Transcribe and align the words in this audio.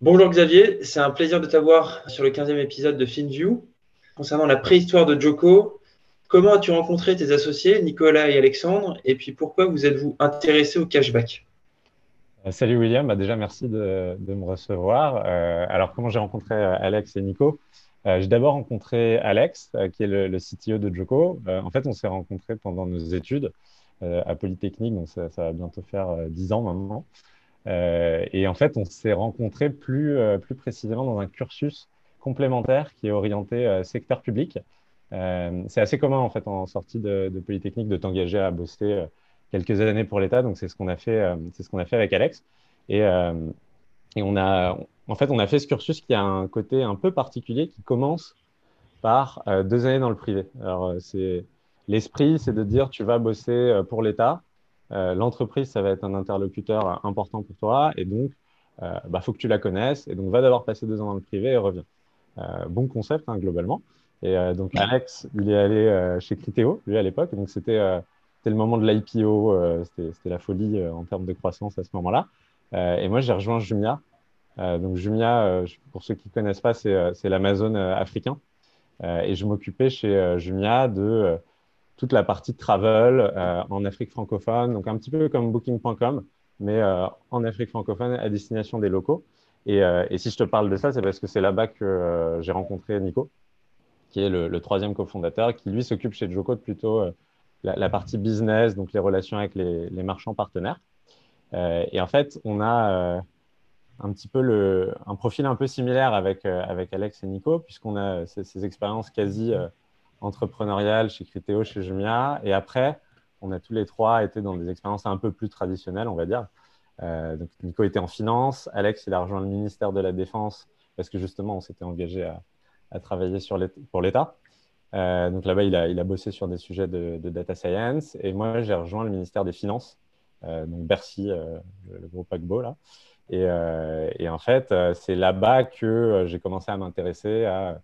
Bonjour 0.00 0.30
Xavier, 0.30 0.84
c'est 0.84 1.00
un 1.00 1.10
plaisir 1.10 1.40
de 1.40 1.46
t'avoir 1.46 2.08
sur 2.08 2.22
le 2.22 2.30
15e 2.30 2.56
épisode 2.58 2.96
de 2.96 3.04
FinView. 3.04 3.66
Concernant 4.14 4.46
la 4.46 4.56
préhistoire 4.56 5.06
de 5.06 5.20
Joko, 5.20 5.80
comment 6.28 6.52
as-tu 6.52 6.70
rencontré 6.70 7.16
tes 7.16 7.32
associés, 7.32 7.82
Nicolas 7.82 8.30
et 8.30 8.38
Alexandre, 8.38 8.96
et 9.04 9.16
puis 9.16 9.32
pourquoi 9.32 9.66
vous 9.66 9.86
êtes-vous 9.86 10.14
intéressé 10.20 10.78
au 10.78 10.86
cashback? 10.86 11.44
Euh, 12.46 12.52
Salut 12.52 12.76
William, 12.76 13.08
bah, 13.08 13.16
déjà 13.16 13.34
merci 13.34 13.68
de, 13.68 14.16
me 14.20 14.44
recevoir. 14.44 15.24
Euh, 15.26 15.66
alors 15.68 15.92
comment 15.94 16.10
j'ai 16.10 16.20
rencontré 16.20 16.54
euh, 16.54 16.76
Alex 16.78 17.16
et 17.16 17.20
Nico? 17.20 17.58
J'ai 18.04 18.28
d'abord 18.28 18.52
rencontré 18.52 19.18
Alex, 19.18 19.72
qui 19.94 20.04
est 20.04 20.06
le, 20.06 20.38
CTO 20.38 20.78
de 20.78 20.94
Joko. 20.94 21.42
en 21.48 21.70
fait, 21.70 21.88
on 21.88 21.92
s'est 21.92 22.06
rencontrés 22.06 22.54
pendant 22.54 22.86
nos 22.86 23.00
études 23.00 23.52
à 24.00 24.34
Polytechnique, 24.36 24.94
donc 24.94 25.08
ça, 25.08 25.28
va 25.36 25.52
bientôt 25.52 25.82
faire 25.82 26.16
10 26.28 26.52
ans 26.52 26.62
maintenant. 26.62 27.04
Et 27.66 28.46
en 28.46 28.54
fait, 28.54 28.76
on 28.76 28.84
s'est 28.84 29.12
rencontrés 29.12 29.70
plus, 29.70 30.18
plus 30.40 30.54
précisément 30.54 31.04
dans 31.04 31.18
un 31.18 31.26
cursus 31.26 31.88
complémentaire 32.20 32.94
qui 32.94 33.08
est 33.08 33.10
orienté 33.10 33.80
secteur 33.84 34.22
public. 34.22 34.58
c'est 35.10 35.80
assez 35.80 35.98
commun 35.98 36.18
en 36.18 36.30
fait 36.30 36.48
en 36.48 36.66
sortie 36.66 36.98
de, 36.98 37.30
Polytechnique 37.44 37.88
de 37.88 37.96
t'engager 37.96 38.38
à 38.38 38.50
bosser 38.50 39.04
quelques 39.50 39.80
années 39.80 40.04
pour 40.04 40.20
l'État. 40.20 40.42
Donc, 40.42 40.56
c'est 40.56 40.68
ce 40.68 40.76
qu'on 40.76 40.88
a 40.88 40.96
fait, 40.96 41.18
euh, 41.18 41.36
ce 41.58 41.68
qu'on 41.68 41.78
a 41.78 41.84
fait 41.84 41.96
avec 41.96 42.12
Alex. 42.12 42.44
Et, 42.88 43.02
euh, 43.02 43.34
et, 44.16 44.22
on 44.22 44.36
a, 44.36 44.78
en 45.08 45.14
fait, 45.14 45.30
on 45.30 45.38
a 45.38 45.46
fait 45.46 45.58
ce 45.58 45.66
cursus 45.66 46.00
qui 46.00 46.14
a 46.14 46.22
un 46.22 46.48
côté 46.48 46.82
un 46.82 46.94
peu 46.94 47.10
particulier 47.10 47.68
qui 47.68 47.82
commence 47.82 48.34
par 49.02 49.42
euh, 49.46 49.62
deux 49.62 49.86
années 49.86 49.98
dans 49.98 50.10
le 50.10 50.16
privé. 50.16 50.46
Alors, 50.60 50.94
c'est 51.00 51.44
l'esprit, 51.86 52.38
c'est 52.38 52.52
de 52.52 52.64
dire 52.64 52.90
tu 52.90 53.04
vas 53.04 53.18
bosser 53.18 53.80
pour 53.88 54.02
l'État. 54.02 54.42
L'entreprise, 54.90 55.70
ça 55.70 55.82
va 55.82 55.90
être 55.90 56.04
un 56.04 56.14
interlocuteur 56.14 57.04
important 57.04 57.42
pour 57.42 57.56
toi. 57.56 57.92
Et 57.96 58.04
donc, 58.04 58.30
il 58.80 59.00
bah, 59.08 59.20
faut 59.20 59.32
que 59.32 59.38
tu 59.38 59.48
la 59.48 59.58
connaisses. 59.58 60.08
Et 60.08 60.14
donc, 60.14 60.30
va 60.30 60.40
d'abord 60.40 60.64
passer 60.64 60.86
deux 60.86 61.00
ans 61.02 61.06
dans 61.06 61.14
le 61.14 61.20
privé 61.20 61.50
et 61.50 61.56
reviens. 61.56 61.84
bon 62.68 62.86
concept, 62.86 63.28
hein, 63.28 63.36
globalement. 63.36 63.82
Et 64.22 64.34
donc, 64.54 64.74
Alex, 64.76 65.28
il 65.34 65.50
est 65.50 65.56
allé 65.56 66.18
chez 66.20 66.36
Criteo, 66.36 66.80
lui, 66.86 66.96
à 66.96 67.02
l'époque. 67.02 67.34
Donc, 67.34 67.50
c'était 67.50 68.00
le 68.48 68.56
moment 68.56 68.78
de 68.78 68.86
l'IPO, 68.86 69.52
euh, 69.52 69.84
c'était 69.96 70.28
la 70.28 70.38
folie 70.38 70.78
euh, 70.78 70.92
en 70.92 71.04
termes 71.04 71.26
de 71.26 71.32
croissance 71.32 71.78
à 71.78 71.84
ce 71.84 71.90
moment-là. 71.94 72.26
Euh, 72.74 72.96
et 72.96 73.08
moi, 73.08 73.20
j'ai 73.20 73.32
rejoint 73.32 73.58
Jumia. 73.58 74.00
donc, 74.56 74.96
Jumia, 74.96 75.64
pour 75.92 76.02
ceux 76.02 76.14
qui 76.14 76.28
ne 76.28 76.32
connaissent 76.32 76.60
pas, 76.60 76.74
c'est 76.74 77.28
l'Amazon 77.28 77.74
africain. 77.74 78.38
et 79.02 79.34
je 79.36 79.46
m'occupais 79.46 79.88
chez 79.88 80.34
Jumia 80.38 80.88
de 80.88 81.38
toute 81.98 82.12
la 82.14 82.22
partie 82.22 82.54
travel 82.54 83.32
en 83.68 83.84
Afrique 83.84 84.10
francophone, 84.10 84.72
donc 84.72 84.88
un 84.88 84.96
petit 84.96 85.10
peu 85.10 85.28
comme 85.28 85.52
Booking.com, 85.52 86.24
mais 86.60 86.82
en 87.30 87.44
Afrique 87.44 87.68
francophone 87.68 88.12
à 88.14 88.28
destination 88.30 88.78
des 88.78 88.88
locaux. 88.88 89.24
Et, 89.66 89.82
si 90.16 90.30
je 90.30 90.36
te 90.36 90.44
parle 90.44 90.70
de 90.70 90.76
ça, 90.76 90.92
c'est 90.92 91.02
parce 91.02 91.18
que 91.18 91.26
c'est 91.26 91.40
là-bas 91.40 91.66
que 91.66 92.38
j'ai 92.40 92.52
rencontré 92.52 92.98
Nico, 93.00 93.30
qui 94.10 94.20
est 94.20 94.30
le, 94.30 94.60
troisième 94.60 94.94
cofondateur, 94.94 95.54
qui 95.54 95.70
lui 95.70 95.84
s'occupe 95.84 96.14
chez 96.14 96.30
Joko 96.30 96.54
de 96.54 96.60
plutôt 96.60 97.04
la, 97.62 97.90
partie 97.90 98.18
business, 98.18 98.74
donc 98.74 98.92
les 98.92 99.00
relations 99.00 99.38
avec 99.38 99.54
les, 99.54 100.02
marchands 100.02 100.34
partenaires. 100.34 100.80
Euh, 101.54 101.84
et 101.92 102.00
en 102.00 102.06
fait, 102.06 102.38
on 102.44 102.60
a 102.60 102.90
euh, 102.90 103.20
un 104.00 104.12
petit 104.12 104.28
peu 104.28 104.40
le, 104.40 104.94
un 105.06 105.14
profil 105.14 105.46
un 105.46 105.56
peu 105.56 105.66
similaire 105.66 106.12
avec, 106.12 106.44
euh, 106.44 106.62
avec 106.62 106.92
Alex 106.92 107.22
et 107.22 107.26
Nico, 107.26 107.58
puisqu'on 107.60 107.96
a 107.96 108.26
ces, 108.26 108.64
expériences 108.64 109.10
quasi 109.10 109.52
entrepreneuriales 110.20 111.10
chez 111.10 111.24
Criteo, 111.24 111.64
chez 111.64 111.82
Jumia. 111.82 112.40
Et 112.44 112.52
après, 112.52 113.00
on 113.40 113.52
a 113.52 113.60
tous 113.60 113.72
les 113.72 113.86
trois 113.86 114.24
été 114.24 114.42
dans 114.42 114.56
des 114.56 114.68
expériences 114.68 115.06
un 115.06 115.16
peu 115.16 115.32
plus 115.32 115.48
traditionnelles, 115.48 116.08
on 116.08 116.14
va 116.14 116.26
dire. 116.26 116.46
donc, 117.00 117.48
Nico 117.62 117.84
était 117.84 118.00
en 118.00 118.08
finance, 118.08 118.68
Alex, 118.72 119.06
il 119.06 119.14
a 119.14 119.20
rejoint 119.20 119.40
le 119.40 119.46
ministère 119.46 119.92
de 119.92 120.00
la 120.00 120.12
Défense 120.12 120.68
parce 120.98 121.08
que 121.08 121.18
justement, 121.18 121.56
on 121.56 121.60
s'était 121.60 121.84
engagé 121.84 122.24
à, 122.90 123.00
travailler 123.00 123.38
sur 123.38 123.56
pour 123.92 124.02
l'État. 124.02 124.36
Euh, 124.94 125.30
donc 125.30 125.44
là-bas, 125.44 125.62
il 125.62 125.76
a, 125.76 125.86
il 125.86 126.00
a, 126.00 126.04
bossé 126.04 126.32
sur 126.32 126.48
des 126.48 126.56
sujets 126.56 126.88
de, 126.88 127.18
data 127.22 127.54
science. 127.54 128.16
Et 128.20 128.32
moi, 128.32 128.62
j'ai 128.62 128.74
rejoint 128.74 129.04
le 129.04 129.10
ministère 129.10 129.44
des 129.44 129.52
Finances, 129.52 129.96
euh, 130.42 130.66
donc 130.66 130.86
Bercy, 130.86 131.30
euh, 131.30 131.58
le, 131.88 132.08
gros 132.08 132.24
paquebot 132.24 132.62
là. 132.62 132.76
Et, 133.30 133.46
et 134.18 134.28
en 134.30 134.38
fait, 134.38 134.74
c'est 134.94 135.14
là-bas 135.14 135.64
que 135.64 136.24
j'ai 136.26 136.40
commencé 136.40 136.70
à 136.70 136.78
m'intéresser 136.78 137.44
à 137.44 137.78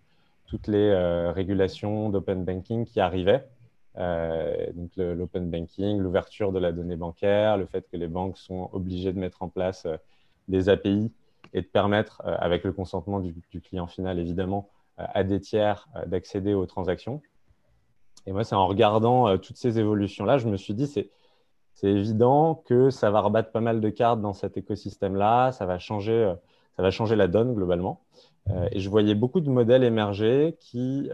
toutes 0.47 0.67
les 0.67 0.93
régulations 1.31 2.09
d'open 2.09 2.43
banking 2.45 2.85
qui 2.85 2.99
arrivaient. 2.99 3.47
donc 3.95 4.91
l'open 4.95 5.49
banking, 5.49 5.99
l'ouverture 5.99 6.51
de 6.51 6.59
la 6.59 6.71
donnée 6.71 6.95
bancaire, 6.95 7.57
le 7.57 7.65
fait 7.65 7.87
que 7.91 7.97
les 7.97 8.07
banques 8.07 8.37
sont 8.37 8.69
obligées 8.73 9.11
de 9.11 9.19
mettre 9.19 9.41
en 9.41 9.49
place 9.49 9.87
des 10.47 10.69
API 10.69 11.11
et 11.53 11.61
de 11.61 11.67
permettre, 11.67 12.21
avec 12.25 12.63
le 12.63 12.73
consentement 12.73 13.19
du, 13.19 13.61
client 13.61 13.87
final 13.87 14.19
évidemment, 14.19 14.69
à 14.97 15.23
des 15.23 15.39
tiers 15.39 15.87
euh, 15.95 16.05
d'accéder 16.05 16.53
aux 16.53 16.65
transactions. 16.65 17.21
Et 18.25 18.31
moi, 18.31 18.43
c'est 18.43 18.55
en 18.55 18.67
regardant 18.67 19.27
euh, 19.27 19.37
toutes 19.37 19.57
ces 19.57 19.77
évolutions-là, 19.79 20.37
je 20.37 20.47
me 20.47 20.57
suis 20.57 20.73
dit, 20.73 20.87
c'est, 20.87 21.09
évident 21.83 22.55
que 22.65 22.89
ça 22.89 23.11
va 23.11 23.19
rebattre 23.19 23.51
pas 23.51 23.59
mal 23.59 23.79
de 23.79 23.89
cartes 23.89 24.19
dans 24.19 24.33
cet 24.33 24.57
écosystème-là, 24.57 25.51
ça 25.51 25.67
va 25.67 25.75
euh, 25.75 26.35
ça 26.75 26.81
va 26.81 26.91
changer 26.91 27.15
la 27.15 27.27
donne 27.27 27.53
globalement. 27.53 28.01
Et 28.71 28.79
je 28.79 28.89
voyais 28.89 29.15
beaucoup 29.15 29.41
de 29.41 29.49
modèles 29.49 29.83
émerger 29.83 30.55
qui 30.59 31.09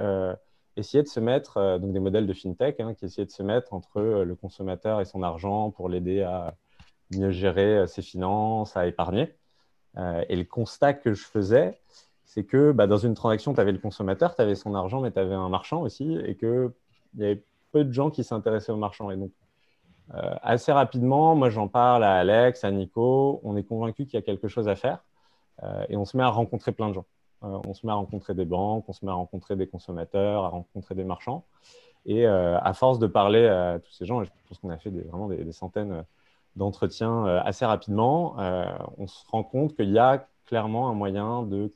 essayaient 0.75 1.03
de 1.03 1.07
se 1.07 1.19
mettre, 1.19 1.79
donc 1.79 1.93
des 1.93 1.99
modèles 1.99 2.27
de 2.27 2.33
fintech, 2.33 2.79
hein, 2.79 2.93
qui 2.93 3.05
essayaient 3.05 3.25
de 3.25 3.31
se 3.31 3.43
mettre 3.43 3.73
entre 3.73 4.01
le 4.01 4.35
consommateur 4.35 4.99
et 4.99 5.05
son 5.05 5.23
argent 5.23 5.71
pour 5.71 5.87
l'aider 5.87 6.21
à 6.21 6.55
mieux 7.11 7.31
gérer 7.31 7.87
ses 7.87 8.01
finances, 8.01 8.75
à 8.75 8.85
épargner. 8.87 9.33
et 9.97 10.35
le 10.35 10.43
constat 10.43 10.93
que 10.93 11.13
je 11.13 11.23
faisais, 11.23 11.79
c'est 12.31 12.45
que 12.45 12.71
bah, 12.71 12.87
dans 12.87 12.97
une 12.97 13.13
transaction, 13.13 13.53
tu 13.53 13.59
avais 13.59 13.73
le 13.73 13.77
consommateur, 13.77 14.35
tu 14.35 14.41
avais 14.41 14.55
son 14.55 14.73
argent, 14.73 15.01
mais 15.01 15.11
tu 15.11 15.19
avais 15.19 15.33
un 15.33 15.49
marchand 15.49 15.81
aussi, 15.81 16.17
et 16.25 16.37
qu'il 16.37 16.71
y 17.17 17.23
avait 17.23 17.43
peu 17.73 17.83
de 17.83 17.91
gens 17.91 18.09
qui 18.09 18.23
s'intéressaient 18.23 18.71
au 18.71 18.77
marchand. 18.77 19.11
Et 19.11 19.17
donc, 19.17 19.31
euh, 20.13 20.35
assez 20.41 20.71
rapidement, 20.71 21.35
moi 21.35 21.49
j'en 21.49 21.67
parle 21.67 22.05
à 22.05 22.15
Alex, 22.15 22.63
à 22.63 22.71
Nico, 22.71 23.41
on 23.43 23.57
est 23.57 23.63
convaincu 23.63 24.05
qu'il 24.05 24.13
y 24.13 24.17
a 24.17 24.21
quelque 24.21 24.47
chose 24.47 24.69
à 24.69 24.77
faire, 24.77 25.03
euh, 25.63 25.85
et 25.89 25.97
on 25.97 26.05
se 26.05 26.15
met 26.15 26.23
à 26.23 26.29
rencontrer 26.29 26.71
plein 26.71 26.87
de 26.87 26.93
gens. 26.93 27.05
Euh, 27.43 27.59
on 27.67 27.73
se 27.73 27.85
met 27.85 27.91
à 27.91 27.95
rencontrer 27.95 28.33
des 28.33 28.45
banques, 28.45 28.85
on 28.87 28.93
se 28.93 29.05
met 29.05 29.11
à 29.11 29.15
rencontrer 29.15 29.55
des 29.55 29.67
consommateurs, 29.67 30.45
à 30.45 30.49
rencontrer 30.49 30.95
des 30.95 31.03
marchands. 31.03 31.45
Et 32.07 32.25
à 32.25 32.73
force 32.73 32.97
de 32.97 33.05
parler 33.05 33.45
à 33.45 33.77
tous 33.77 33.91
ces 33.91 34.07
gens, 34.07 34.23
et 34.23 34.25
je 34.25 34.31
pense 34.47 34.57
qu'on 34.57 34.71
a 34.71 34.77
fait 34.79 34.89
vraiment 34.89 35.27
des, 35.27 35.43
des 35.43 35.51
centaines 35.51 36.03
d'entretiens 36.55 37.25
assez 37.25 37.63
rapidement, 37.63 38.37
on 38.97 39.05
se 39.05 39.23
rend 39.29 39.43
compte 39.43 39.75
qu'il 39.75 39.91
y 39.91 39.99
a 39.99 40.25
clairement 40.47 40.89
un 40.89 40.95
moyen 40.95 41.43
de 41.43 41.71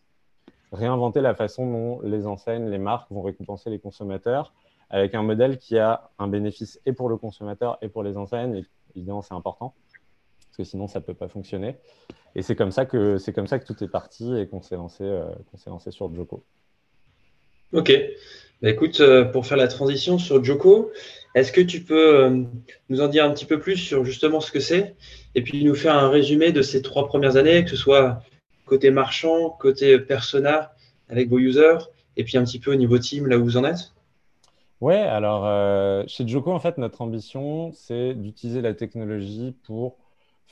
réinventer 0.71 1.21
la 1.21 1.35
façon 1.35 1.71
dont 1.71 2.01
les 2.01 2.25
enseignes, 2.25 2.69
les 2.69 2.79
marques 2.79 3.11
vont 3.11 3.21
récompenser 3.21 3.69
les 3.69 3.77
consommateurs 3.77 4.51
avec 4.89 5.15
un 5.15 5.23
modèle 5.23 5.57
qui 5.57 5.77
a 5.77 6.09
un 6.19 6.27
bénéfice 6.27 6.79
et 6.85 6.93
pour 6.93 7.09
le 7.09 7.17
consommateur 7.17 7.77
et 7.81 7.89
pour 7.89 8.03
les 8.03 8.17
enseignes. 8.17 8.55
Et 8.55 8.65
évidemment, 8.95 9.21
c'est 9.21 9.33
important 9.33 9.73
parce 10.55 10.69
que 10.69 10.71
sinon, 10.71 10.87
ça 10.87 10.99
ne 10.99 11.03
peut 11.03 11.13
pas 11.13 11.27
fonctionner. 11.27 11.75
Et 12.33 12.41
c'est 12.41 12.55
comme, 12.55 12.71
ça 12.71 12.85
que, 12.85 13.17
c'est 13.17 13.33
comme 13.33 13.47
ça 13.47 13.59
que 13.59 13.65
tout 13.65 13.83
est 13.83 13.89
parti 13.89 14.37
et 14.37 14.47
qu'on 14.47 14.61
s'est 14.61 14.75
lancé, 14.75 15.03
euh, 15.03 15.25
qu'on 15.51 15.57
s'est 15.57 15.69
lancé 15.69 15.91
sur 15.91 16.13
Joko. 16.15 16.45
Ok. 17.73 17.91
Bah, 18.61 18.69
écoute, 18.69 19.01
euh, 19.01 19.25
pour 19.25 19.45
faire 19.45 19.57
la 19.57 19.67
transition 19.67 20.17
sur 20.17 20.41
Joko, 20.41 20.91
est-ce 21.33 21.51
que 21.51 21.59
tu 21.59 21.81
peux 21.81 22.23
euh, 22.23 22.43
nous 22.87 23.01
en 23.01 23.09
dire 23.09 23.25
un 23.25 23.33
petit 23.33 23.43
peu 23.43 23.59
plus 23.59 23.75
sur 23.75 24.05
justement 24.05 24.39
ce 24.39 24.49
que 24.49 24.61
c'est 24.61 24.95
et 25.35 25.41
puis 25.41 25.65
nous 25.65 25.75
faire 25.75 25.95
un 25.95 26.09
résumé 26.09 26.53
de 26.53 26.61
ces 26.61 26.81
trois 26.81 27.05
premières 27.05 27.35
années, 27.35 27.65
que 27.65 27.71
ce 27.71 27.75
soit 27.75 28.21
côté 28.65 28.91
marchand, 28.91 29.49
côté 29.49 29.99
persona 29.99 30.71
avec 31.09 31.27
vos 31.27 31.37
users, 31.37 31.79
et 32.15 32.23
puis 32.23 32.37
un 32.37 32.45
petit 32.45 32.59
peu 32.59 32.71
au 32.71 32.75
niveau 32.75 32.97
team, 32.97 33.27
là 33.27 33.37
où 33.37 33.43
vous 33.43 33.57
en 33.57 33.65
êtes? 33.65 33.91
Ouais, 34.79 35.01
alors 35.01 36.07
chez 36.07 36.25
Joko, 36.25 36.51
en 36.51 36.59
fait, 36.59 36.77
notre 36.77 37.01
ambition, 37.01 37.71
c'est 37.73 38.13
d'utiliser 38.13 38.61
la 38.61 38.73
technologie 38.73 39.53
pour 39.65 39.97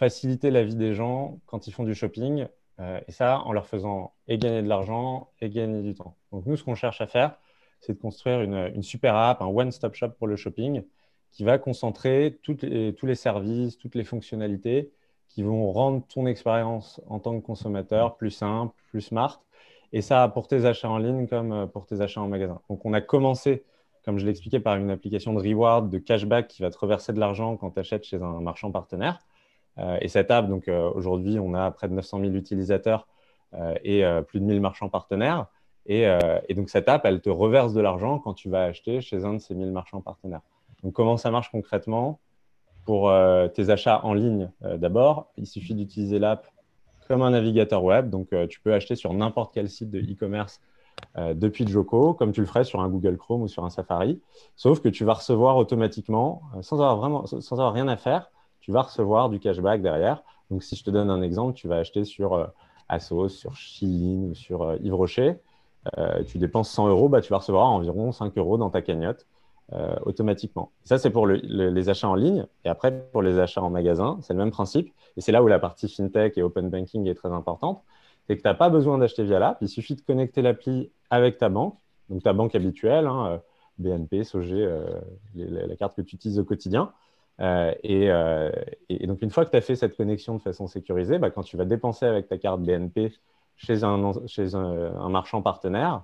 faciliter 0.03 0.51
la 0.51 0.65
vie 0.65 0.75
des 0.75 0.93
gens 0.93 1.39
quand 1.45 1.65
ils 1.67 1.71
font 1.71 1.85
du 1.85 1.95
shopping, 1.95 2.45
euh, 2.81 2.99
et 3.07 3.13
ça 3.13 3.39
en 3.45 3.53
leur 3.53 3.67
faisant 3.67 4.11
et 4.27 4.37
gagner 4.37 4.61
de 4.61 4.67
l'argent 4.67 5.29
et 5.39 5.49
gagner 5.49 5.81
du 5.81 5.93
temps. 5.93 6.17
Donc 6.33 6.45
nous, 6.45 6.57
ce 6.57 6.63
qu'on 6.65 6.75
cherche 6.75 6.99
à 6.99 7.07
faire, 7.07 7.37
c'est 7.79 7.93
de 7.93 7.99
construire 7.99 8.41
une, 8.41 8.83
super 8.83 9.15
app, 9.15 9.41
un 9.41 9.45
one-stop 9.45 9.95
shop 9.95 10.09
pour 10.19 10.27
le 10.27 10.35
shopping, 10.35 10.83
qui 11.31 11.45
va 11.45 11.57
concentrer 11.57 12.37
tous 12.43 12.57
les 13.05 13.15
services, 13.15 13.77
toutes 13.77 13.95
les 13.95 14.03
fonctionnalités 14.03 14.91
qui 15.29 15.41
vont 15.41 15.71
rendre 15.71 16.05
ton 16.13 16.25
expérience 16.25 16.99
en 17.07 17.19
tant 17.19 17.39
que 17.39 17.45
consommateur 17.45 18.17
plus 18.17 18.31
simple, 18.31 18.75
plus 18.89 19.01
smart. 19.01 19.41
Et 19.93 20.01
ça 20.01 20.27
pour 20.27 20.49
tes 20.49 20.65
achats 20.65 20.89
en 20.89 20.97
ligne 20.97 21.27
comme 21.27 21.69
pour 21.71 21.85
tes 21.85 22.01
achats 22.01 22.19
en 22.19 22.27
magasin. 22.27 22.59
Donc, 22.69 22.83
on 22.83 22.91
a 22.91 22.99
commencé, 22.99 23.63
comme 24.03 24.19
je 24.19 24.25
l'expliquais, 24.25 24.59
par 24.59 24.75
une 24.75 24.91
application 24.91 25.33
de 25.33 25.39
reward, 25.39 25.89
de 25.89 25.97
cashback 25.97 26.49
qui 26.49 26.61
va 26.61 26.69
te 26.71 26.77
reverser 26.77 27.13
de 27.13 27.21
l'argent 27.21 27.55
quand 27.55 27.71
tu 27.71 27.79
achètes 27.79 28.03
chez 28.03 28.17
un 28.21 28.41
marchand 28.41 28.69
partenaire. 28.69 29.19
Et 29.77 30.07
cette 30.07 30.29
app, 30.29 30.47
donc 30.47 30.67
aujourd'hui, 30.67 31.39
on 31.39 31.53
a 31.53 31.71
près 31.71 31.87
de 31.87 31.93
900 31.93 32.19
000 32.19 32.33
utilisateurs 32.33 33.07
et 33.83 34.03
plus 34.27 34.39
de 34.39 34.45
1000 34.45 34.61
marchands 34.61 34.89
partenaires. 34.89 35.47
Euh, 35.89 36.39
et, 36.47 36.53
donc, 36.53 36.69
cette 36.69 36.87
app, 36.87 37.05
elle 37.05 37.21
te 37.21 37.29
reverse 37.29 37.73
de 37.73 37.81
l'argent 37.81 38.19
quand 38.19 38.33
tu 38.33 38.49
vas 38.49 38.63
acheter 38.63 39.01
chez 39.01 39.25
un 39.25 39.33
de 39.33 39.39
ces 39.39 39.55
1000 39.55 39.71
marchands 39.71 40.01
partenaires. 40.01 40.41
Donc, 40.83 40.93
comment 40.93 41.17
ça 41.17 41.31
marche 41.31 41.51
concrètement? 41.51 42.19
Pour 42.85 43.09
euh, 43.09 43.47
tes 43.47 43.69
achats 43.69 44.01
en 44.03 44.13
ligne, 44.13 44.49
euh, 44.63 44.77
d'abord, 44.77 45.31
il 45.37 45.47
suffit 45.47 45.73
d'utiliser 45.73 46.19
l'app 46.19 46.47
comme 47.07 47.21
un 47.21 47.31
navigateur 47.31 47.83
web. 47.83 48.09
Donc, 48.09 48.29
tu 48.49 48.61
peux 48.61 48.73
acheter 48.73 48.95
sur 48.95 49.13
n'importe 49.13 49.53
quel 49.53 49.69
site 49.69 49.91
de 49.91 49.99
e-commerce 49.99 50.61
depuis 51.17 51.67
Joko, 51.67 52.13
comme 52.13 52.31
tu 52.31 52.39
le 52.39 52.47
ferais 52.47 52.63
sur 52.63 52.79
un 52.79 52.87
Google 52.87 53.17
Chrome 53.17 53.41
ou 53.41 53.49
sur 53.49 53.65
un 53.65 53.69
Safari. 53.69 54.21
Sauf 54.55 54.79
que 54.79 54.87
tu 54.87 55.03
vas 55.03 55.15
recevoir 55.15 55.57
automatiquement, 55.57 56.43
sans 56.61 56.77
avoir, 56.77 56.95
vraiment, 56.95 57.25
sans 57.25 57.59
avoir 57.59 57.73
rien 57.73 57.89
à 57.89 57.97
faire, 57.97 58.31
tu 58.63 58.71
vas 58.71 58.81
recevoir 58.81 59.29
du 59.29 59.39
cashback 59.39 59.81
derrière. 59.81 60.23
Donc, 60.49 60.63
si 60.63 60.75
je 60.75 60.83
te 60.83 60.89
donne 60.89 61.09
un 61.09 61.21
exemple, 61.21 61.53
tu 61.53 61.67
vas 61.67 61.77
acheter 61.77 62.05
sur 62.05 62.51
Asos, 62.89 63.29
sur 63.29 63.55
Shein 63.55 64.29
ou 64.29 64.33
sur 64.33 64.75
Yves 64.81 64.95
Rocher. 64.95 65.39
Euh, 65.97 66.23
tu 66.23 66.37
dépenses 66.37 66.69
100 66.71 66.87
euros, 66.87 67.09
bah, 67.09 67.21
tu 67.21 67.29
vas 67.29 67.39
recevoir 67.39 67.65
environ 67.65 68.11
5 68.11 68.37
euros 68.37 68.57
dans 68.57 68.69
ta 68.69 68.81
cagnotte 68.81 69.27
euh, 69.73 69.95
automatiquement. 70.05 70.71
Ça, 70.83 70.97
c'est 70.97 71.09
pour 71.09 71.27
les 71.27 71.89
achats 71.89 72.07
en 72.07 72.15
ligne. 72.15 72.45
Et 72.63 72.69
après, 72.69 72.91
pour 73.11 73.21
les 73.21 73.39
achats 73.39 73.61
en 73.61 73.69
magasin, 73.69 74.17
c'est 74.21 74.33
le 74.33 74.39
même 74.39 74.51
principe. 74.51 74.93
Et 75.17 75.21
c'est 75.21 75.31
là 75.31 75.43
où 75.43 75.47
la 75.47 75.59
partie 75.59 75.89
fintech 75.89 76.37
et 76.37 76.43
open 76.43 76.69
banking 76.69 77.07
est 77.07 77.15
très 77.15 77.29
importante. 77.29 77.83
C'est 78.25 78.37
que 78.37 78.41
tu 78.41 78.47
n'as 78.47 78.53
pas 78.53 78.69
besoin 78.69 78.97
d'acheter 78.97 79.23
via 79.23 79.39
l'app. 79.39 79.57
Il 79.61 79.67
suffit 79.67 79.95
de 79.95 80.01
connecter 80.01 80.41
l'appli 80.41 80.91
avec 81.09 81.37
ta 81.37 81.49
banque, 81.49 81.77
donc 82.09 82.23
ta 82.23 82.31
banque 82.31 82.55
habituelle, 82.55 83.07
hein, 83.07 83.27
euh, 83.27 83.37
BNP, 83.79 84.23
SOG, 84.23 84.69
la, 85.35 85.75
carte 85.75 85.95
que 85.95 86.01
tu 86.01 86.15
utilises 86.15 86.39
au 86.39 86.45
quotidien. 86.45 86.93
Et, 87.39 88.09
donc, 89.07 89.21
une 89.21 89.29
fois 89.29 89.45
que 89.45 89.51
tu 89.51 89.57
as 89.57 89.61
fait 89.61 89.75
cette 89.75 89.97
connexion 89.97 90.35
de 90.35 90.41
façon 90.41 90.67
sécurisée, 90.67 91.17
bah, 91.17 91.29
quand 91.29 91.43
tu 91.43 91.57
vas 91.57 91.65
dépenser 91.65 92.05
avec 92.05 92.27
ta 92.27 92.37
carte 92.37 92.61
BNP 92.61 93.11
chez 93.57 93.83
un, 93.83 94.13
chez 94.27 94.55
un, 94.55 95.09
marchand 95.09 95.41
partenaire, 95.41 96.03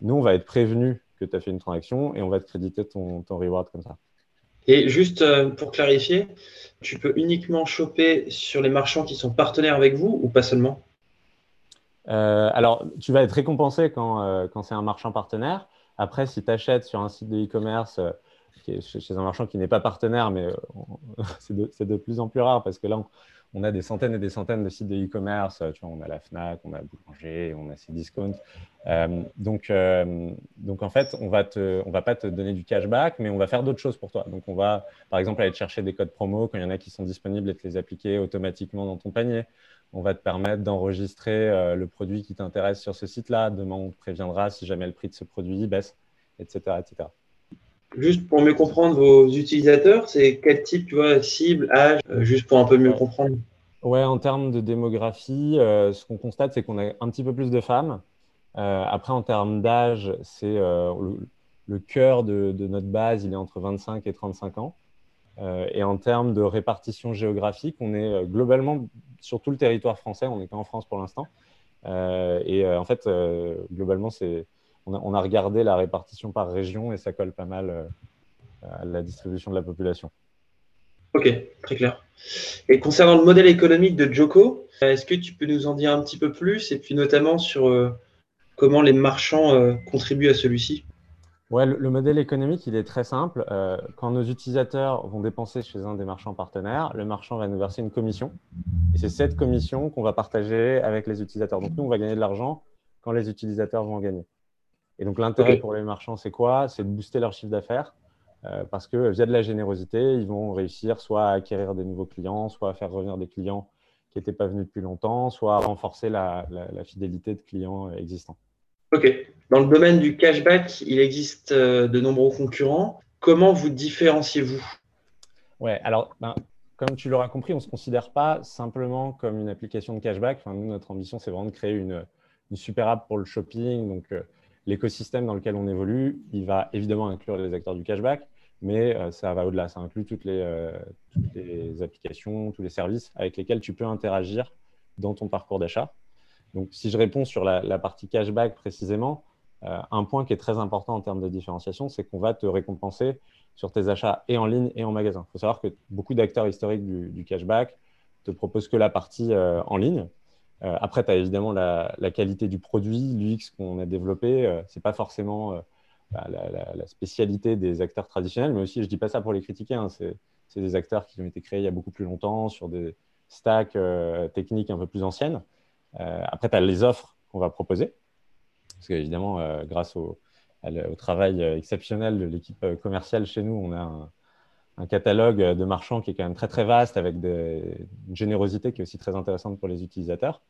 nous, 0.00 0.14
on 0.14 0.20
va 0.20 0.34
être 0.34 0.44
prévenu 0.44 1.02
que 1.18 1.24
tu 1.24 1.36
as 1.36 1.40
fait 1.40 1.50
une 1.50 1.58
transaction 1.58 2.14
et 2.14 2.22
on 2.22 2.28
va 2.28 2.40
te 2.40 2.46
créditer 2.46 2.86
ton, 2.86 3.22
ton 3.22 3.38
reward 3.38 3.70
comme 3.70 3.82
ça. 3.82 3.96
Et 4.66 4.88
juste 4.88 5.22
euh, 5.22 5.50
pour 5.50 5.72
clarifier, 5.72 6.28
tu 6.80 6.98
peux 6.98 7.12
uniquement 7.16 7.64
choper 7.64 8.30
sur 8.30 8.62
les 8.62 8.68
marchands 8.68 9.04
qui 9.04 9.16
sont 9.16 9.30
partenaires 9.30 9.74
avec 9.74 9.94
vous 9.94 10.20
ou 10.22 10.28
pas 10.28 10.42
seulement? 10.42 10.84
Euh, 12.08 12.50
Alors, 12.52 12.84
tu 13.00 13.12
vas 13.12 13.22
être 13.22 13.32
récompensé 13.32 13.90
quand, 13.90 14.22
euh, 14.22 14.48
quand 14.48 14.62
c'est 14.62 14.74
un 14.74 14.82
marchand 14.82 15.12
partenaire. 15.12 15.68
Après, 15.98 16.26
si 16.26 16.44
tu 16.44 16.50
achètes 16.50 16.84
sur 16.84 17.00
un 17.00 17.08
site 17.08 17.28
de 17.28 17.44
e-commerce 17.44 18.00
chez, 18.80 19.14
un 19.14 19.22
marchand 19.22 19.46
qui 19.46 19.58
n'est 19.58 19.68
pas 19.68 19.80
partenaire, 19.80 20.30
mais 20.30 20.48
c'est 21.38 21.86
de, 21.86 21.96
plus 21.96 22.20
en 22.20 22.28
plus 22.28 22.40
rare 22.40 22.62
parce 22.62 22.78
que 22.78 22.86
là, 22.86 23.02
on, 23.54 23.62
a 23.64 23.72
des 23.72 23.82
centaines 23.82 24.14
et 24.14 24.18
des 24.18 24.30
centaines 24.30 24.64
de 24.64 24.68
sites 24.68 24.88
de 24.88 24.96
e-commerce. 24.96 25.62
Tu 25.74 25.80
vois, 25.80 25.90
on 25.90 26.00
a 26.00 26.08
la 26.08 26.18
Fnac, 26.20 26.60
on 26.64 26.72
a 26.72 26.80
Boulanger, 26.82 27.54
on 27.54 27.70
a 27.70 27.76
Cdiscount. 27.76 28.34
Euh, 28.86 29.22
donc, 29.36 29.70
euh, 29.70 30.30
donc, 30.56 30.82
en 30.82 30.90
fait, 30.90 31.14
on 31.20 31.28
va 31.28 31.44
te, 31.44 31.82
on 31.84 31.90
va 31.90 32.02
pas 32.02 32.14
te 32.14 32.26
donner 32.26 32.52
du 32.52 32.64
cashback, 32.64 33.18
mais 33.18 33.30
on 33.30 33.36
va 33.36 33.46
faire 33.46 33.62
d'autres 33.62 33.80
choses 33.80 33.96
pour 33.96 34.10
toi. 34.10 34.24
Donc, 34.28 34.44
on 34.48 34.54
va, 34.54 34.86
par 35.10 35.18
exemple, 35.18 35.42
aller 35.42 35.52
te 35.52 35.56
chercher 35.56 35.82
des 35.82 35.94
codes 35.94 36.12
promo 36.12 36.48
quand 36.48 36.58
il 36.58 36.62
y 36.62 36.64
en 36.64 36.70
a 36.70 36.78
qui 36.78 36.90
sont 36.90 37.04
disponibles 37.04 37.50
et 37.50 37.54
te 37.54 37.66
les 37.66 37.76
appliquer 37.76 38.18
automatiquement 38.18 38.86
dans 38.86 38.96
ton 38.96 39.10
panier. 39.10 39.44
On 39.92 40.00
va 40.00 40.14
te 40.14 40.22
permettre 40.22 40.62
d'enregistrer 40.62 41.50
euh, 41.50 41.74
le 41.74 41.86
produit 41.86 42.22
qui 42.22 42.34
t'intéresse 42.34 42.80
sur 42.80 42.94
ce 42.94 43.06
site-là. 43.06 43.50
Demain, 43.50 43.76
on 43.76 43.90
te 43.90 43.96
préviendra 43.96 44.48
si 44.50 44.64
jamais 44.66 44.86
le 44.86 44.92
prix 44.92 45.08
de 45.08 45.14
ce 45.14 45.24
produit 45.24 45.66
baisse, 45.66 45.96
etc., 46.38 46.78
etc. 46.80 47.08
Juste 47.96 48.26
pour 48.26 48.40
mieux 48.40 48.54
comprendre 48.54 48.96
vos 48.96 49.28
utilisateurs, 49.28 50.08
c'est 50.08 50.40
quel 50.42 50.62
type, 50.62 50.86
tu 50.86 50.94
vois, 50.94 51.22
cible, 51.22 51.70
âge, 51.72 52.00
euh, 52.10 52.22
juste 52.22 52.46
pour 52.46 52.58
un 52.58 52.64
peu 52.64 52.78
mieux 52.78 52.92
comprendre 52.92 53.36
Ouais, 53.82 54.04
en 54.04 54.18
termes 54.18 54.50
de 54.52 54.60
démographie, 54.60 55.58
euh, 55.58 55.92
ce 55.92 56.06
qu'on 56.06 56.16
constate, 56.16 56.54
c'est 56.54 56.62
qu'on 56.62 56.78
a 56.78 56.92
un 57.00 57.10
petit 57.10 57.24
peu 57.24 57.34
plus 57.34 57.50
de 57.50 57.60
femmes. 57.60 58.00
Euh, 58.56 58.84
après, 58.88 59.12
en 59.12 59.22
termes 59.22 59.60
d'âge, 59.60 60.14
c'est 60.22 60.54
le, 60.54 61.78
cœur 61.88 62.22
de, 62.22 62.54
notre 62.66 62.86
base, 62.86 63.24
il 63.24 63.32
est 63.32 63.36
entre 63.36 63.60
25 63.60 64.06
et 64.06 64.12
35 64.12 64.58
ans. 64.58 64.74
et 65.38 65.82
en 65.82 65.96
termes 65.96 66.32
de 66.32 66.42
répartition 66.42 67.12
géographique, 67.12 67.76
on 67.80 67.94
est 67.94 68.24
globalement 68.26 68.88
sur 69.20 69.40
tout 69.40 69.50
le 69.50 69.56
territoire 69.56 69.98
français, 69.98 70.26
on 70.26 70.38
n'est 70.38 70.48
qu'en 70.48 70.64
France 70.64 70.84
pour 70.84 70.98
l'instant. 70.98 71.26
et 71.86 72.64
en 72.66 72.84
fait, 72.84 73.08
globalement, 73.72 74.10
c'est 74.10 74.46
on 74.86 75.14
a, 75.14 75.20
regardé 75.20 75.62
la 75.62 75.76
répartition 75.76 76.32
par 76.32 76.50
région 76.52 76.92
et 76.92 76.96
ça 76.96 77.12
colle 77.12 77.32
pas 77.32 77.44
mal 77.44 77.70
euh, 77.70 77.84
à 78.62 78.84
la 78.84 79.02
distribution 79.02 79.50
de 79.50 79.56
la 79.56 79.62
population. 79.62 80.10
Ok, 81.14 81.28
très 81.62 81.76
clair. 81.76 82.02
Et 82.68 82.80
concernant 82.80 83.18
le 83.18 83.24
modèle 83.24 83.46
économique 83.46 83.96
de 83.96 84.10
Joko, 84.12 84.66
est-ce 84.80 85.04
que 85.04 85.14
tu 85.14 85.34
peux 85.34 85.46
nous 85.46 85.66
en 85.66 85.74
dire 85.74 85.92
un 85.92 86.02
petit 86.02 86.18
peu 86.18 86.32
plus 86.32 86.72
et 86.72 86.78
puis 86.78 86.94
notamment 86.94 87.36
sur 87.38 87.68
euh, 87.68 87.90
comment 88.56 88.80
les 88.80 88.94
marchands 88.94 89.54
euh, 89.54 89.74
contribuent 89.90 90.30
à 90.30 90.34
celui-ci? 90.34 90.86
Ouais, 91.50 91.66
le, 91.66 91.90
modèle 91.90 92.16
économique, 92.18 92.66
il 92.66 92.74
est 92.74 92.84
très 92.84 93.04
simple. 93.04 93.44
quand 93.96 94.10
nos 94.10 94.22
utilisateurs 94.22 95.06
vont 95.06 95.20
dépenser 95.20 95.60
chez 95.60 95.80
un 95.80 95.96
des 95.96 96.06
marchands 96.06 96.32
partenaires, 96.32 96.92
le 96.94 97.04
marchand 97.04 97.36
va 97.36 97.46
nous 97.46 97.58
verser 97.58 97.82
une 97.82 97.90
commission. 97.90 98.32
Et 98.94 98.98
c'est 98.98 99.10
cette 99.10 99.36
commission 99.36 99.90
qu'on 99.90 100.02
va 100.02 100.14
partager 100.14 100.80
avec 100.80 101.06
les 101.06 101.20
utilisateurs. 101.20 101.60
Donc 101.60 101.72
nous, 101.76 101.84
on 101.84 101.88
va 101.88 101.98
gagner 101.98 102.14
de 102.14 102.20
l'argent 102.20 102.62
quand 103.02 103.12
les 103.12 103.28
utilisateurs 103.28 103.84
vont 103.84 103.96
en 103.96 104.00
gagner. 104.00 104.24
Et 104.98 105.04
donc, 105.04 105.18
l'intérêt 105.18 105.56
pour 105.56 105.74
les 105.74 105.82
marchands, 105.82 106.16
c'est 106.16 106.30
quoi? 106.30 106.68
C'est 106.68 106.84
de 106.84 106.88
booster 106.88 107.18
leur 107.18 107.32
chiffre 107.32 107.50
d'affaires 107.50 107.94
euh, 108.44 108.64
parce 108.64 108.88
que 108.88 109.10
via 109.10 109.26
de 109.26 109.32
la 109.32 109.42
générosité, 109.42 110.00
ils 110.00 110.26
vont 110.26 110.52
réussir 110.52 111.00
soit 111.00 111.28
à 111.28 111.32
acquérir 111.32 111.74
des 111.74 111.84
nouveaux 111.84 112.06
clients, 112.06 112.48
soit 112.48 112.70
à 112.70 112.74
faire 112.74 112.90
revenir 112.90 113.16
des 113.16 113.28
clients 113.28 113.68
qui 114.10 114.18
n'étaient 114.18 114.32
pas 114.32 114.46
venus 114.46 114.66
depuis 114.66 114.80
longtemps, 114.80 115.30
soit 115.30 115.56
à 115.56 115.58
renforcer 115.60 116.10
la, 116.10 116.46
fidélité 116.84 117.34
de 117.34 117.40
clients 117.40 117.90
existants. 117.92 118.36
OK. 118.92 119.08
Dans 119.50 119.60
le 119.60 119.66
domaine 119.66 120.00
du 120.00 120.16
cashback, 120.16 120.82
il 120.82 120.98
existe 120.98 121.52
euh, 121.52 121.88
de 121.88 122.00
nombreux 122.00 122.34
concurrents. 122.34 123.00
Comment 123.20 123.52
vous 123.52 123.70
différenciez-vous? 123.70 124.62
Ouais, 125.60 125.80
alors, 125.84 126.14
ben, 126.20 126.34
comme 126.76 126.96
tu 126.96 127.08
l'auras 127.08 127.28
compris, 127.28 127.52
on 127.52 127.56
ne 127.56 127.60
se 127.60 127.68
considère 127.68 128.10
pas 128.10 128.42
simplement 128.42 129.12
comme 129.12 129.38
une 129.38 129.48
application 129.48 129.94
de 129.94 130.00
cashback. 130.00 130.38
Enfin, 130.38 130.52
nous, 130.52 130.66
notre 130.66 130.90
ambition, 130.90 131.18
c'est 131.18 131.30
vraiment 131.30 131.46
de 131.46 131.54
créer 131.54 131.72
une, 131.72 132.04
super 132.54 132.88
app 132.88 133.06
pour 133.06 133.16
le 133.16 133.24
shopping. 133.24 133.88
Donc, 133.88 134.04
euh, 134.12 134.22
l'écosystème 134.66 135.26
dans 135.26 135.34
lequel 135.34 135.56
on 135.56 135.66
évolue, 135.66 136.22
il 136.32 136.44
va 136.44 136.68
évidemment 136.72 137.08
inclure 137.08 137.36
les 137.36 137.52
acteurs 137.54 137.74
du 137.74 137.82
cashback, 137.82 138.28
mais 138.60 138.94
euh, 138.96 139.10
ça 139.10 139.34
va 139.34 139.46
au-delà. 139.46 139.68
Ça 139.68 139.80
inclut 139.80 140.04
toutes 140.04 140.24
les, 140.24 140.40
euh, 140.40 140.72
toutes 141.10 141.34
les, 141.34 141.82
applications, 141.82 142.52
tous 142.52 142.62
les 142.62 142.70
services 142.70 143.12
avec 143.16 143.36
lesquels 143.36 143.60
tu 143.60 143.74
peux 143.74 143.84
interagir 143.84 144.52
dans 144.98 145.14
ton 145.14 145.28
parcours 145.28 145.58
d'achat. 145.58 145.92
Donc, 146.54 146.68
si 146.70 146.90
je 146.90 146.98
réponds 146.98 147.24
sur 147.24 147.44
la, 147.44 147.78
partie 147.78 148.08
cashback 148.08 148.54
précisément, 148.54 149.24
euh, 149.64 149.78
un 149.90 150.04
point 150.04 150.24
qui 150.24 150.32
est 150.32 150.38
très 150.38 150.58
important 150.58 150.94
en 150.94 151.00
termes 151.00 151.20
de 151.20 151.28
différenciation, 151.28 151.88
c'est 151.88 152.04
qu'on 152.04 152.18
va 152.18 152.34
te 152.34 152.46
récompenser 152.46 153.18
sur 153.54 153.72
tes 153.72 153.88
achats 153.88 154.24
et 154.28 154.38
en 154.38 154.46
ligne 154.46 154.70
et 154.76 154.84
en 154.84 154.92
magasin. 154.92 155.26
Il 155.28 155.32
faut 155.32 155.38
savoir 155.38 155.60
que 155.60 155.68
beaucoup 155.90 156.14
d'acteurs 156.14 156.46
historiques 156.46 156.84
du, 156.84 157.10
du, 157.10 157.24
cashback 157.24 157.76
te 158.24 158.30
proposent 158.30 158.68
que 158.68 158.76
la 158.76 158.90
partie 158.90 159.34
en 159.34 159.76
ligne. 159.76 160.08
Euh, 160.64 160.76
après, 160.80 161.04
tu 161.04 161.10
as 161.10 161.16
évidemment 161.16 161.52
la, 161.52 161.94
qualité 162.14 162.48
du 162.48 162.58
produit, 162.58 163.14
l'UX 163.14 163.50
qu'on 163.56 163.78
a 163.78 163.86
développé. 163.86 164.46
Euh, 164.46 164.62
ce 164.68 164.78
n'est 164.78 164.82
pas 164.82 164.92
forcément 164.92 165.54
euh, 165.54 165.60
bah, 166.10 166.28
la, 166.74 166.86
spécialité 166.86 167.56
des 167.56 167.80
acteurs 167.80 168.08
traditionnels, 168.08 168.52
mais 168.52 168.62
aussi, 168.62 168.80
je 168.80 168.86
ne 168.86 168.88
dis 168.88 168.96
pas 168.96 169.08
ça 169.08 169.20
pour 169.20 169.32
les 169.32 169.40
critiquer, 169.40 169.74
hein, 169.74 169.88
c'est 169.88 170.16
des 170.60 170.76
acteurs 170.76 171.06
qui 171.06 171.20
ont 171.20 171.24
été 171.24 171.40
créés 171.40 171.60
il 171.60 171.64
y 171.64 171.68
a 171.68 171.72
beaucoup 171.72 171.90
plus 171.90 172.04
longtemps 172.04 172.48
sur 172.48 172.68
des 172.68 172.94
stacks 173.28 173.76
techniques 174.34 174.70
un 174.70 174.76
peu 174.76 174.86
plus 174.86 175.02
anciennes. 175.02 175.42
après, 175.94 176.50
tu 176.50 176.56
as 176.56 176.60
les 176.60 176.82
offres 176.82 177.16
qu'on 177.30 177.38
va 177.38 177.48
proposer, 177.48 177.94
parce 178.74 178.88
qu'évidemment, 178.88 179.64
grâce 179.64 179.96
au, 179.96 180.20
au, 180.64 180.94
travail 180.94 181.42
exceptionnel 181.42 182.18
de 182.18 182.26
l'équipe 182.26 182.66
commerciale 182.82 183.24
chez 183.24 183.42
nous, 183.42 183.54
on 183.54 183.72
a 183.72 183.80
un, 183.80 184.12
un 184.78 184.86
catalogue 184.86 185.38
de 185.38 185.64
marchands 185.64 186.00
qui 186.00 186.10
est 186.10 186.14
quand 186.14 186.24
même 186.24 186.34
très 186.34 186.48
très 186.48 186.64
vaste 186.64 186.96
avec 186.96 187.14
une 187.16 187.86
générosité 188.12 188.72
qui 188.72 188.80
est 188.80 188.84
aussi 188.84 188.98
très 188.98 189.14
intéressante 189.14 189.58
pour 189.58 189.68
les 189.68 189.82
utilisateurs. 189.84 190.40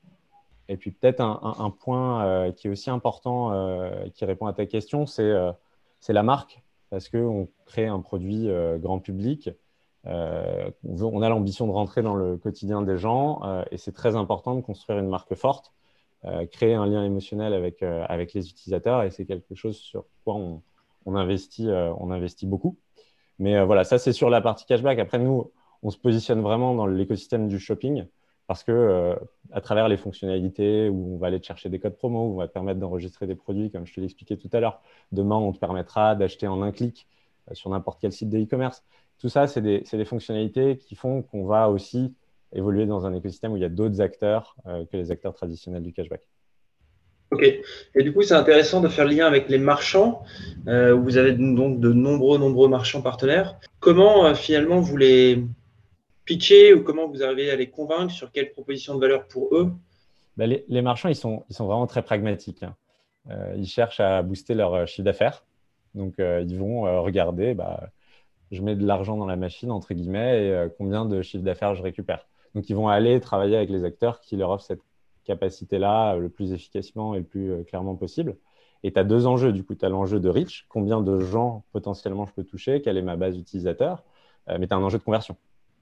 Et 0.68 0.76
puis 0.76 0.90
peut-être 0.90 1.20
un, 1.20 1.70
point 1.70 2.24
euh, 2.24 2.52
qui 2.52 2.68
est 2.68 2.70
aussi 2.70 2.88
important, 2.88 3.52
euh, 3.52 4.08
qui 4.14 4.24
répond 4.24 4.46
à 4.46 4.52
ta 4.52 4.64
question, 4.66 5.06
c'est 5.06 5.22
euh, 5.22 5.52
la 6.08 6.22
marque, 6.22 6.62
parce 6.90 7.08
qu'on 7.08 7.48
crée 7.66 7.86
un 7.86 8.00
produit 8.00 8.48
grand 8.78 8.98
public. 8.98 9.50
On, 10.04 10.72
on, 10.84 11.22
a 11.22 11.28
l'ambition 11.28 11.66
de 11.66 11.72
rentrer 11.72 12.02
dans 12.02 12.16
le 12.16 12.36
quotidien 12.36 12.82
des 12.82 12.98
gens 12.98 13.40
et 13.70 13.76
c'est 13.76 13.92
très 13.92 14.16
important 14.16 14.54
de 14.56 14.60
construire 14.60 14.98
une 14.98 15.08
marque 15.08 15.34
forte, 15.34 15.72
créer 16.50 16.74
un 16.74 16.86
lien 16.86 17.04
émotionnel 17.04 17.54
avec, 17.54 17.82
avec 17.82 18.34
les 18.34 18.50
utilisateurs 18.50 19.04
et 19.04 19.10
c'est 19.10 19.24
quelque 19.24 19.54
chose 19.54 19.76
sur 19.76 20.04
quoi 20.24 20.34
on, 20.34 20.60
on 21.06 21.14
investit, 21.14 21.68
on 21.68 22.10
investit 22.10 22.46
beaucoup. 22.46 22.76
Mais 23.38 23.56
euh, 23.56 23.64
voilà, 23.64 23.84
ça, 23.84 23.98
c'est 23.98 24.12
sur 24.12 24.30
la 24.30 24.40
partie 24.40 24.66
cashback. 24.66 24.98
Après, 24.98 25.18
nous, 25.18 25.50
on 25.82 25.90
se 25.90 25.98
positionne 25.98 26.40
vraiment 26.40 26.74
dans 26.74 26.86
l'écosystème 26.86 27.48
du 27.48 27.58
shopping 27.58 28.06
parce 28.46 28.64
que 28.64 28.72
euh, 28.72 29.14
à 29.52 29.60
travers 29.60 29.88
les 29.88 29.96
fonctionnalités 29.96 30.88
où 30.88 31.14
on 31.14 31.18
va 31.18 31.28
aller 31.28 31.40
te 31.40 31.46
chercher 31.46 31.68
des 31.68 31.78
codes 31.78 31.96
promo, 31.96 32.28
où 32.28 32.34
on 32.34 32.36
va 32.36 32.48
te 32.48 32.52
permettre 32.52 32.80
d'enregistrer 32.80 33.26
des 33.26 33.34
produits, 33.34 33.70
comme 33.70 33.86
je 33.86 33.94
te 33.94 34.00
l'expliquais 34.00 34.36
tout 34.36 34.50
à 34.52 34.60
l'heure. 34.60 34.82
Demain, 35.12 35.36
on 35.36 35.52
te 35.52 35.58
permettra 35.58 36.14
d'acheter 36.14 36.46
en 36.48 36.62
un 36.62 36.72
clic 36.72 37.08
euh, 37.50 37.54
sur 37.54 37.70
n'importe 37.70 38.00
quel 38.00 38.12
site 38.12 38.30
de 38.30 38.38
e-commerce. 38.38 38.84
Tout 39.18 39.28
ça, 39.28 39.46
c'est 39.46 39.62
des, 39.62 40.04
fonctionnalités 40.04 40.78
qui 40.78 40.96
font 40.96 41.22
qu'on 41.22 41.46
va 41.46 41.70
aussi 41.70 42.14
évoluer 42.52 42.86
dans 42.86 43.06
un 43.06 43.14
écosystème 43.14 43.52
où 43.52 43.56
il 43.56 43.62
y 43.62 43.64
a 43.64 43.68
d'autres 43.68 44.00
acteurs 44.00 44.56
que 44.66 44.96
les 44.96 45.12
acteurs 45.12 45.32
traditionnels 45.32 45.82
du 45.84 45.92
cashback. 45.92 46.28
Ok. 47.32 47.44
Et 47.94 48.02
du 48.02 48.12
coup, 48.12 48.20
c'est 48.20 48.34
intéressant 48.34 48.82
de 48.82 48.88
faire 48.88 49.06
le 49.06 49.14
lien 49.14 49.26
avec 49.26 49.48
les 49.48 49.56
marchands. 49.56 50.22
Euh, 50.68 50.92
vous 50.92 51.16
avez 51.16 51.32
donc 51.32 51.80
de 51.80 51.90
nombreux, 51.90 52.38
nombreux 52.38 52.68
marchands 52.68 53.00
partenaires. 53.00 53.58
Comment 53.80 54.26
euh, 54.26 54.34
finalement 54.34 54.80
vous 54.80 54.98
les 54.98 55.42
pitchez 56.26 56.74
ou 56.74 56.82
comment 56.82 57.08
vous 57.08 57.22
arrivez 57.22 57.50
à 57.50 57.56
les 57.56 57.70
convaincre 57.70 58.12
sur 58.12 58.30
quelle 58.32 58.52
proposition 58.52 58.96
de 58.96 59.00
valeur 59.00 59.26
pour 59.28 59.56
eux? 59.56 59.72
Ben, 60.36 60.62
les, 60.68 60.82
marchands, 60.82 61.08
ils 61.08 61.16
sont, 61.16 61.44
ils 61.48 61.56
sont 61.56 61.64
vraiment 61.64 61.86
très 61.86 62.02
pragmatiques. 62.02 62.62
Hein. 62.62 62.74
ils 63.56 63.66
cherchent 63.66 64.00
à 64.00 64.22
booster 64.22 64.54
leur 64.54 64.86
chiffre 64.86 65.04
d'affaires. 65.04 65.44
Donc, 65.94 66.14
ils 66.18 66.58
vont 66.58 67.02
regarder, 67.02 67.52
bah, 67.52 67.90
je 68.50 68.62
mets 68.62 68.74
de 68.74 68.86
l'argent 68.86 69.18
dans 69.18 69.26
la 69.26 69.36
machine, 69.36 69.70
entre 69.70 69.92
guillemets, 69.92 70.46
et 70.46 70.66
combien 70.78 71.04
de 71.04 71.20
chiffre 71.20 71.44
d'affaires 71.44 71.74
je 71.74 71.82
récupère. 71.82 72.26
Donc, 72.54 72.70
ils 72.70 72.76
vont 72.76 72.88
aller 72.88 73.20
travailler 73.20 73.56
avec 73.56 73.68
les 73.68 73.84
acteurs 73.84 74.20
qui 74.20 74.36
leur 74.36 74.48
offrent 74.50 74.64
cette 74.64 74.80
capacité-là 75.24 76.16
le 76.16 76.28
plus 76.28 76.52
efficacement 76.52 77.14
et 77.14 77.18
le 77.18 77.24
plus 77.24 77.52
euh, 77.52 77.62
clairement 77.62 77.94
possible. 77.94 78.36
Et 78.82 78.92
tu 78.92 78.98
as 78.98 79.04
deux 79.04 79.26
enjeux. 79.26 79.52
Du 79.52 79.64
coup, 79.64 79.74
tu 79.74 79.84
as 79.84 79.88
l'enjeu 79.88 80.20
de 80.20 80.28
reach, 80.28 80.66
combien 80.68 81.00
de 81.00 81.20
gens 81.20 81.64
potentiellement 81.72 82.26
je 82.26 82.32
peux 82.32 82.44
toucher, 82.44 82.82
quelle 82.82 82.96
est 82.96 83.02
ma 83.02 83.16
base 83.16 83.34
d'utilisateurs, 83.36 84.02
euh, 84.48 84.56
mais 84.58 84.66
tu 84.66 84.74
as 84.74 84.76
un 84.76 84.82
enjeu 84.82 84.98
de 84.98 85.04
conversion. 85.04 85.36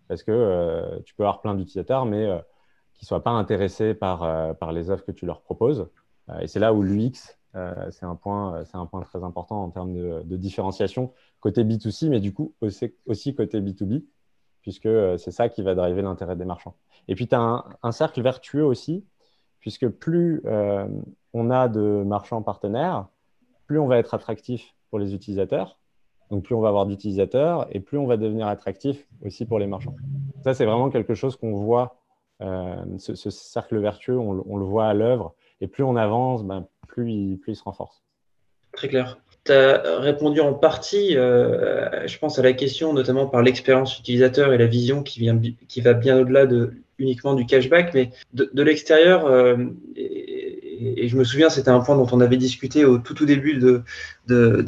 Parce 0.08 0.22
que 0.22 0.32
euh, 0.32 1.00
tu 1.04 1.14
peux 1.14 1.22
avoir 1.22 1.40
plein 1.40 1.54
d'utilisateurs, 1.54 2.04
mais 2.04 2.26
qui 2.94 3.04
ne 3.04 3.06
soient 3.06 3.22
pas 3.22 3.30
intéressés 3.30 3.94
par, 3.94 4.56
par 4.56 4.72
les 4.72 4.90
offres 4.90 5.04
que 5.04 5.12
tu 5.12 5.24
leur 5.24 5.40
proposes. 5.40 5.88
et 6.40 6.46
c'est 6.46 6.58
là 6.58 6.74
où 6.74 6.82
l'UX, 6.82 7.38
c'est 7.54 8.04
un, 8.04 8.16
point, 8.16 8.64
un 8.74 8.86
point 8.86 9.00
très 9.02 9.22
important 9.24 9.62
en 9.62 9.70
termes 9.70 9.94
de, 9.94 10.36
différenciation 10.36 11.12
côté 11.38 11.64
B2C, 11.64 12.08
mais 12.08 12.20
du 12.20 12.34
coup 12.34 12.54
aussi, 12.60 13.34
côté 13.34 13.60
B2B 13.60 14.02
puisque 14.62 14.86
euh, 14.86 15.16
c'est 15.16 15.30
ça 15.30 15.48
qui 15.48 15.62
va 15.62 15.74
driver 15.74 16.02
l'intérêt 16.02 16.36
des 16.36 16.44
marchands. 16.44 16.74
Et 17.08 17.14
puis, 17.14 17.28
tu 17.28 17.34
as 17.34 17.64
un, 17.82 17.92
cercle 17.92 18.22
vertueux 18.22 18.64
aussi, 18.64 19.04
puisque 19.60 19.88
plus 19.88 20.42
euh, 20.46 20.86
on 21.32 21.50
a 21.50 21.68
de 21.68 22.02
marchands 22.04 22.42
partenaires, 22.42 23.06
plus 23.66 23.78
on 23.78 23.86
va 23.86 23.98
être 23.98 24.14
attractif 24.14 24.74
pour 24.90 24.98
les 24.98 25.14
utilisateurs. 25.14 25.78
Donc, 26.30 26.44
plus 26.44 26.54
on 26.54 26.60
va 26.60 26.68
avoir 26.68 26.86
d'utilisateurs 26.86 27.66
et 27.70 27.80
plus 27.80 27.98
on 27.98 28.06
va 28.06 28.16
devenir 28.16 28.46
attractif 28.46 29.06
aussi 29.24 29.44
pour 29.44 29.58
les 29.58 29.66
marchands. 29.66 29.94
Ça, 30.44 30.54
c'est 30.54 30.64
vraiment 30.64 30.90
quelque 30.90 31.14
chose 31.14 31.36
qu'on 31.36 31.54
voit, 31.54 31.96
euh, 32.40 32.76
ce, 32.98 33.30
cercle 33.30 33.78
vertueux, 33.78 34.18
on, 34.18 34.56
le 34.56 34.64
voit 34.64 34.86
à 34.86 34.94
l'œuvre. 34.94 35.34
Et 35.60 35.66
plus 35.66 35.82
on 35.82 35.96
avance, 35.96 36.44
ben, 36.44 36.66
plus, 36.86 37.36
plus 37.38 37.52
il 37.52 37.56
se 37.56 37.64
renforce. 37.64 38.02
Très 38.72 38.88
clair. 38.88 39.18
Tu 39.44 39.52
as 39.52 40.00
répondu 40.00 40.40
en 40.40 40.52
partie, 40.52 41.16
euh, 41.16 42.06
je 42.06 42.18
pense, 42.18 42.38
à 42.38 42.42
la 42.42 42.52
question, 42.52 42.92
notamment 42.92 43.26
par 43.26 43.42
l'expérience 43.42 43.98
utilisateur 43.98 44.52
et 44.52 44.58
la 44.58 44.66
vision 44.66 45.02
qui, 45.02 45.20
vient, 45.20 45.40
qui 45.66 45.80
va 45.80 45.94
bien 45.94 46.18
au-delà 46.18 46.44
de, 46.44 46.74
uniquement 46.98 47.34
du 47.34 47.46
cashback, 47.46 47.94
mais 47.94 48.10
de, 48.34 48.62
l'extérieur, 48.62 49.24
euh, 49.26 49.56
et, 49.96 51.08
je 51.08 51.16
me 51.16 51.24
souviens, 51.24 51.48
c'était 51.48 51.70
un 51.70 51.80
point 51.80 51.96
dont 51.96 52.06
on 52.12 52.20
avait 52.20 52.36
discuté 52.36 52.84
au 52.84 52.98
tout, 52.98 53.14
tout 53.14 53.24
début 53.24 53.54
de, 53.54 53.82
de, 54.28 54.62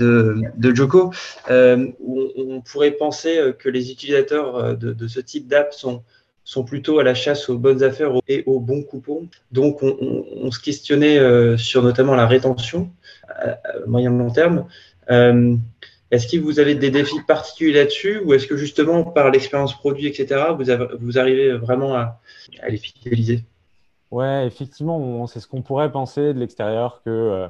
de, 0.56 0.74
Joko, 0.74 1.12
euh, 1.50 1.88
où 2.00 2.28
on, 2.36 2.62
pourrait 2.62 2.92
penser 2.92 3.52
que 3.58 3.68
les 3.68 3.90
utilisateurs 3.90 4.76
de, 4.76 5.06
ce 5.06 5.20
type 5.20 5.48
d'app 5.48 5.74
sont 5.74 6.02
sont 6.44 6.64
plutôt 6.64 6.98
à 6.98 7.04
la 7.04 7.14
chasse 7.14 7.48
aux 7.48 7.58
bonnes 7.58 7.82
affaires 7.82 8.12
et 8.28 8.42
aux 8.46 8.60
bons 8.60 8.82
coupons. 8.82 9.28
Donc, 9.52 9.82
on, 9.82 10.50
se 10.50 10.60
questionnait 10.60 11.18
euh, 11.18 11.56
sur 11.56 11.82
notamment 11.82 12.14
la 12.14 12.26
rétention 12.26 12.90
à, 13.28 13.58
moyen 13.86 14.10
long 14.10 14.30
terme. 14.30 14.66
Euh, 15.10 15.56
est-ce 16.10 16.26
que 16.26 16.36
vous 16.36 16.60
avez 16.60 16.74
des 16.74 16.90
défis 16.90 17.22
particuliers 17.26 17.72
là-dessus 17.72 18.20
ou 18.24 18.34
est-ce 18.34 18.46
que 18.46 18.56
justement, 18.56 19.04
par 19.04 19.30
l'expérience 19.30 19.74
produit, 19.74 20.06
etc., 20.06 20.44
vous, 21.00 21.18
arrivez 21.18 21.52
vraiment 21.52 21.94
à, 21.94 22.20
les 22.68 22.76
fidéliser? 22.76 23.44
Ouais, 24.10 24.46
effectivement, 24.46 25.26
c'est 25.26 25.40
ce 25.40 25.46
qu'on 25.46 25.62
pourrait 25.62 25.90
penser 25.90 26.34
de 26.34 26.38
l'extérieur 26.38 27.00
que 27.02 27.10
euh, 27.10 27.48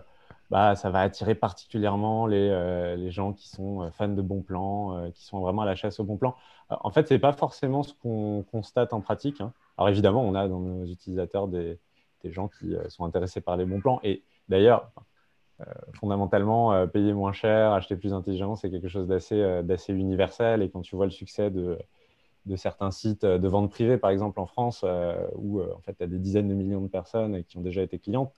bah, 0.52 0.76
ça 0.76 0.90
va 0.90 1.00
attirer 1.00 1.34
particulièrement 1.34 2.26
les, 2.26 2.96
les, 2.96 3.10
gens 3.10 3.32
qui 3.32 3.48
sont 3.48 3.90
fans 3.92 4.08
de 4.08 4.22
bons 4.22 4.42
plans, 4.42 5.10
qui 5.12 5.24
sont 5.24 5.40
vraiment 5.40 5.62
à 5.62 5.66
la 5.66 5.74
chasse 5.74 5.98
aux 5.98 6.04
bons 6.04 6.18
plans. 6.18 6.36
En 6.80 6.90
fait, 6.90 7.08
ce 7.08 7.14
n'est 7.14 7.20
pas 7.20 7.32
forcément 7.32 7.82
ce 7.82 7.94
qu'on 7.94 8.44
constate 8.50 8.92
en 8.92 9.00
pratique. 9.00 9.40
Hein. 9.40 9.52
Alors 9.76 9.88
évidemment, 9.88 10.22
on 10.22 10.34
a 10.34 10.48
dans 10.48 10.60
nos 10.60 10.86
utilisateurs 10.86 11.48
des, 11.48 11.78
gens 12.24 12.48
qui 12.48 12.74
euh, 12.74 12.88
sont 12.88 13.04
intéressés 13.04 13.40
par 13.40 13.56
les 13.56 13.64
bons 13.64 13.80
plans. 13.80 14.00
Et 14.04 14.22
d'ailleurs, 14.48 14.92
euh, 15.60 15.64
fondamentalement, 15.94 16.72
euh, 16.72 16.86
payer 16.86 17.12
moins 17.12 17.32
cher, 17.32 17.72
acheter 17.72 17.96
plus 17.96 18.12
intelligent, 18.12 18.54
c'est 18.54 18.70
quelque 18.70 18.88
chose 18.88 19.08
d'assez 19.08 19.92
universel. 19.92 20.62
Et 20.62 20.70
quand 20.70 20.82
tu 20.82 20.96
vois 20.96 21.06
le 21.06 21.10
succès 21.10 21.50
de, 21.50 21.78
certains 22.56 22.90
sites 22.90 23.24
de 23.24 23.48
vente 23.48 23.70
privée, 23.70 23.98
par 23.98 24.10
exemple 24.10 24.40
en 24.40 24.46
France, 24.46 24.84
où 25.36 25.60
en 25.60 25.80
fait, 25.80 25.94
tu 25.94 26.02
as 26.02 26.06
des 26.06 26.18
dizaines 26.18 26.48
de 26.48 26.54
millions 26.54 26.80
de 26.80 26.88
personnes 26.88 27.44
qui 27.44 27.56
ont 27.56 27.62
déjà 27.62 27.82
été 27.82 27.98
clientes, 27.98 28.32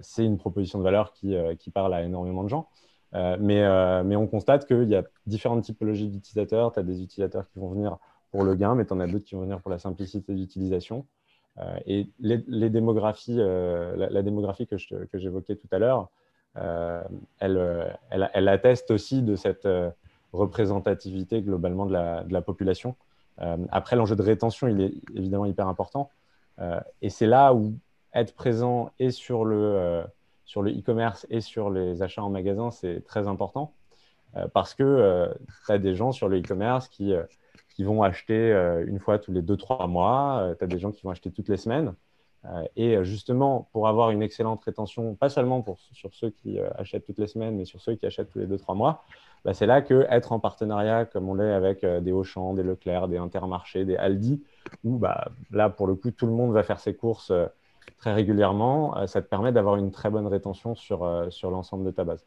c'est 0.00 0.24
une 0.24 0.38
proposition 0.38 0.78
de 0.78 0.84
valeur 0.84 1.12
qui, 1.12 1.34
qui, 1.58 1.70
parle 1.70 1.94
à 1.94 2.02
énormément 2.02 2.44
de 2.44 2.48
gens. 2.48 2.68
Euh, 3.14 3.36
euh, 3.40 4.02
mais, 4.04 4.16
on 4.16 4.26
constate 4.26 4.66
qu'il 4.66 4.88
y 4.88 4.96
a 4.96 5.04
différentes 5.26 5.64
typologies 5.64 6.08
d'utilisateurs. 6.08 6.72
Tu 6.72 6.80
as 6.80 6.82
des 6.82 7.02
utilisateurs 7.02 7.48
qui 7.48 7.58
vont 7.58 7.70
venir 7.70 7.98
pour 8.30 8.44
le 8.44 8.54
gain, 8.54 8.74
mais 8.74 8.86
tu 8.86 8.92
en 8.92 9.00
as 9.00 9.06
d'autres 9.06 9.24
qui 9.24 9.34
vont 9.34 9.42
venir 9.42 9.60
pour 9.60 9.70
la 9.70 9.78
simplicité 9.78 10.34
d'utilisation. 10.34 11.06
Euh, 11.58 11.76
et 11.86 12.08
les, 12.18 12.70
démographies, 12.70 13.36
la, 13.36 14.22
démographie 14.22 14.66
que 14.66 14.76
j'évoquais 15.14 15.56
tout 15.56 15.68
à 15.70 15.78
l'heure, 15.78 16.10
elle, 16.54 17.98
elle, 18.10 18.48
atteste 18.48 18.90
aussi 18.90 19.22
de 19.22 19.36
cette 19.36 19.68
représentativité 20.32 21.42
globalement 21.42 21.84
de 21.84 21.92
la, 21.92 22.24
de 22.24 22.32
la 22.32 22.40
population. 22.40 22.96
après, 23.70 23.96
l'enjeu 23.96 24.16
de 24.16 24.22
rétention, 24.22 24.66
il 24.68 24.80
est 24.80 24.94
évidemment 25.14 25.44
hyper 25.44 25.68
important. 25.68 26.08
et 27.02 27.10
c'est 27.10 27.26
là 27.26 27.52
où 27.52 27.74
être 28.14 28.34
présent 28.34 28.90
et 28.98 29.10
sur 29.10 29.44
le 29.44 30.04
sur 30.44 30.62
le 30.62 30.70
e-commerce 30.70 31.26
et 31.30 31.40
sur 31.40 31.70
les 31.70 32.02
achats 32.02 32.22
en 32.22 32.28
magasin, 32.30 32.70
c'est 32.70 33.04
très 33.06 33.26
important 33.26 33.72
euh, 34.36 34.46
parce 34.52 34.74
que 34.74 34.82
euh, 34.82 35.32
tu 35.66 35.72
as 35.72 35.78
des 35.78 35.94
gens 35.94 36.12
sur 36.12 36.28
le 36.28 36.40
e-commerce 36.40 36.88
qui, 36.88 37.12
euh, 37.12 37.22
qui 37.74 37.84
vont 37.84 38.02
acheter 38.02 38.52
une 38.86 38.98
fois 38.98 39.18
tous 39.18 39.32
les 39.32 39.42
2-3 39.42 39.88
mois, 39.88 40.54
tu 40.58 40.64
as 40.64 40.66
des 40.66 40.78
gens 40.78 40.92
qui 40.92 41.02
vont 41.02 41.10
acheter 41.10 41.30
toutes 41.30 41.48
les 41.48 41.56
semaines. 41.56 41.94
et 42.76 43.02
justement, 43.02 43.68
pour 43.72 43.88
avoir 43.88 44.10
une 44.10 44.22
excellente 44.22 44.62
rétention, 44.64 45.14
pas 45.14 45.30
seulement 45.30 45.62
pour, 45.62 45.78
sur 45.92 46.12
ceux 46.12 46.28
qui 46.28 46.58
achètent 46.76 47.06
toutes 47.06 47.18
les 47.18 47.28
semaines, 47.28 47.56
mais 47.56 47.64
sur 47.64 47.80
ceux 47.80 47.94
qui 47.94 48.04
achètent 48.04 48.28
tous 48.28 48.40
les 48.40 48.46
2-3 48.46 48.76
mois, 48.76 49.04
bah, 49.44 49.54
c'est 49.54 49.64
là 49.64 49.80
que 49.80 50.06
être 50.10 50.32
en 50.32 50.38
partenariat, 50.38 51.06
comme 51.06 51.30
on 51.30 51.34
l'est 51.34 51.52
avec 51.52 51.82
des 51.82 52.12
Auchan, 52.12 52.52
des 52.52 52.62
Leclerc, 52.62 53.08
des 53.08 53.16
Intermarchés, 53.16 53.86
des 53.86 53.96
Aldi, 53.96 54.42
où 54.84 54.98
bah, 54.98 55.28
là, 55.50 55.70
pour 55.70 55.86
le 55.86 55.94
coup, 55.94 56.10
tout 56.10 56.26
le 56.26 56.32
monde 56.32 56.52
va 56.52 56.62
faire 56.62 56.78
ses 56.78 56.94
courses 56.94 57.32
très 57.98 58.12
régulièrement, 58.12 58.96
euh, 58.96 59.06
ça 59.06 59.22
te 59.22 59.28
permet 59.28 59.52
d'avoir 59.52 59.76
une 59.76 59.92
très 59.92 60.10
bonne 60.10 60.26
rétention 60.26 60.74
sur, 60.74 61.04
euh, 61.04 61.30
sur 61.30 61.50
l'ensemble 61.50 61.84
de 61.84 61.90
ta 61.90 62.04
base. 62.04 62.24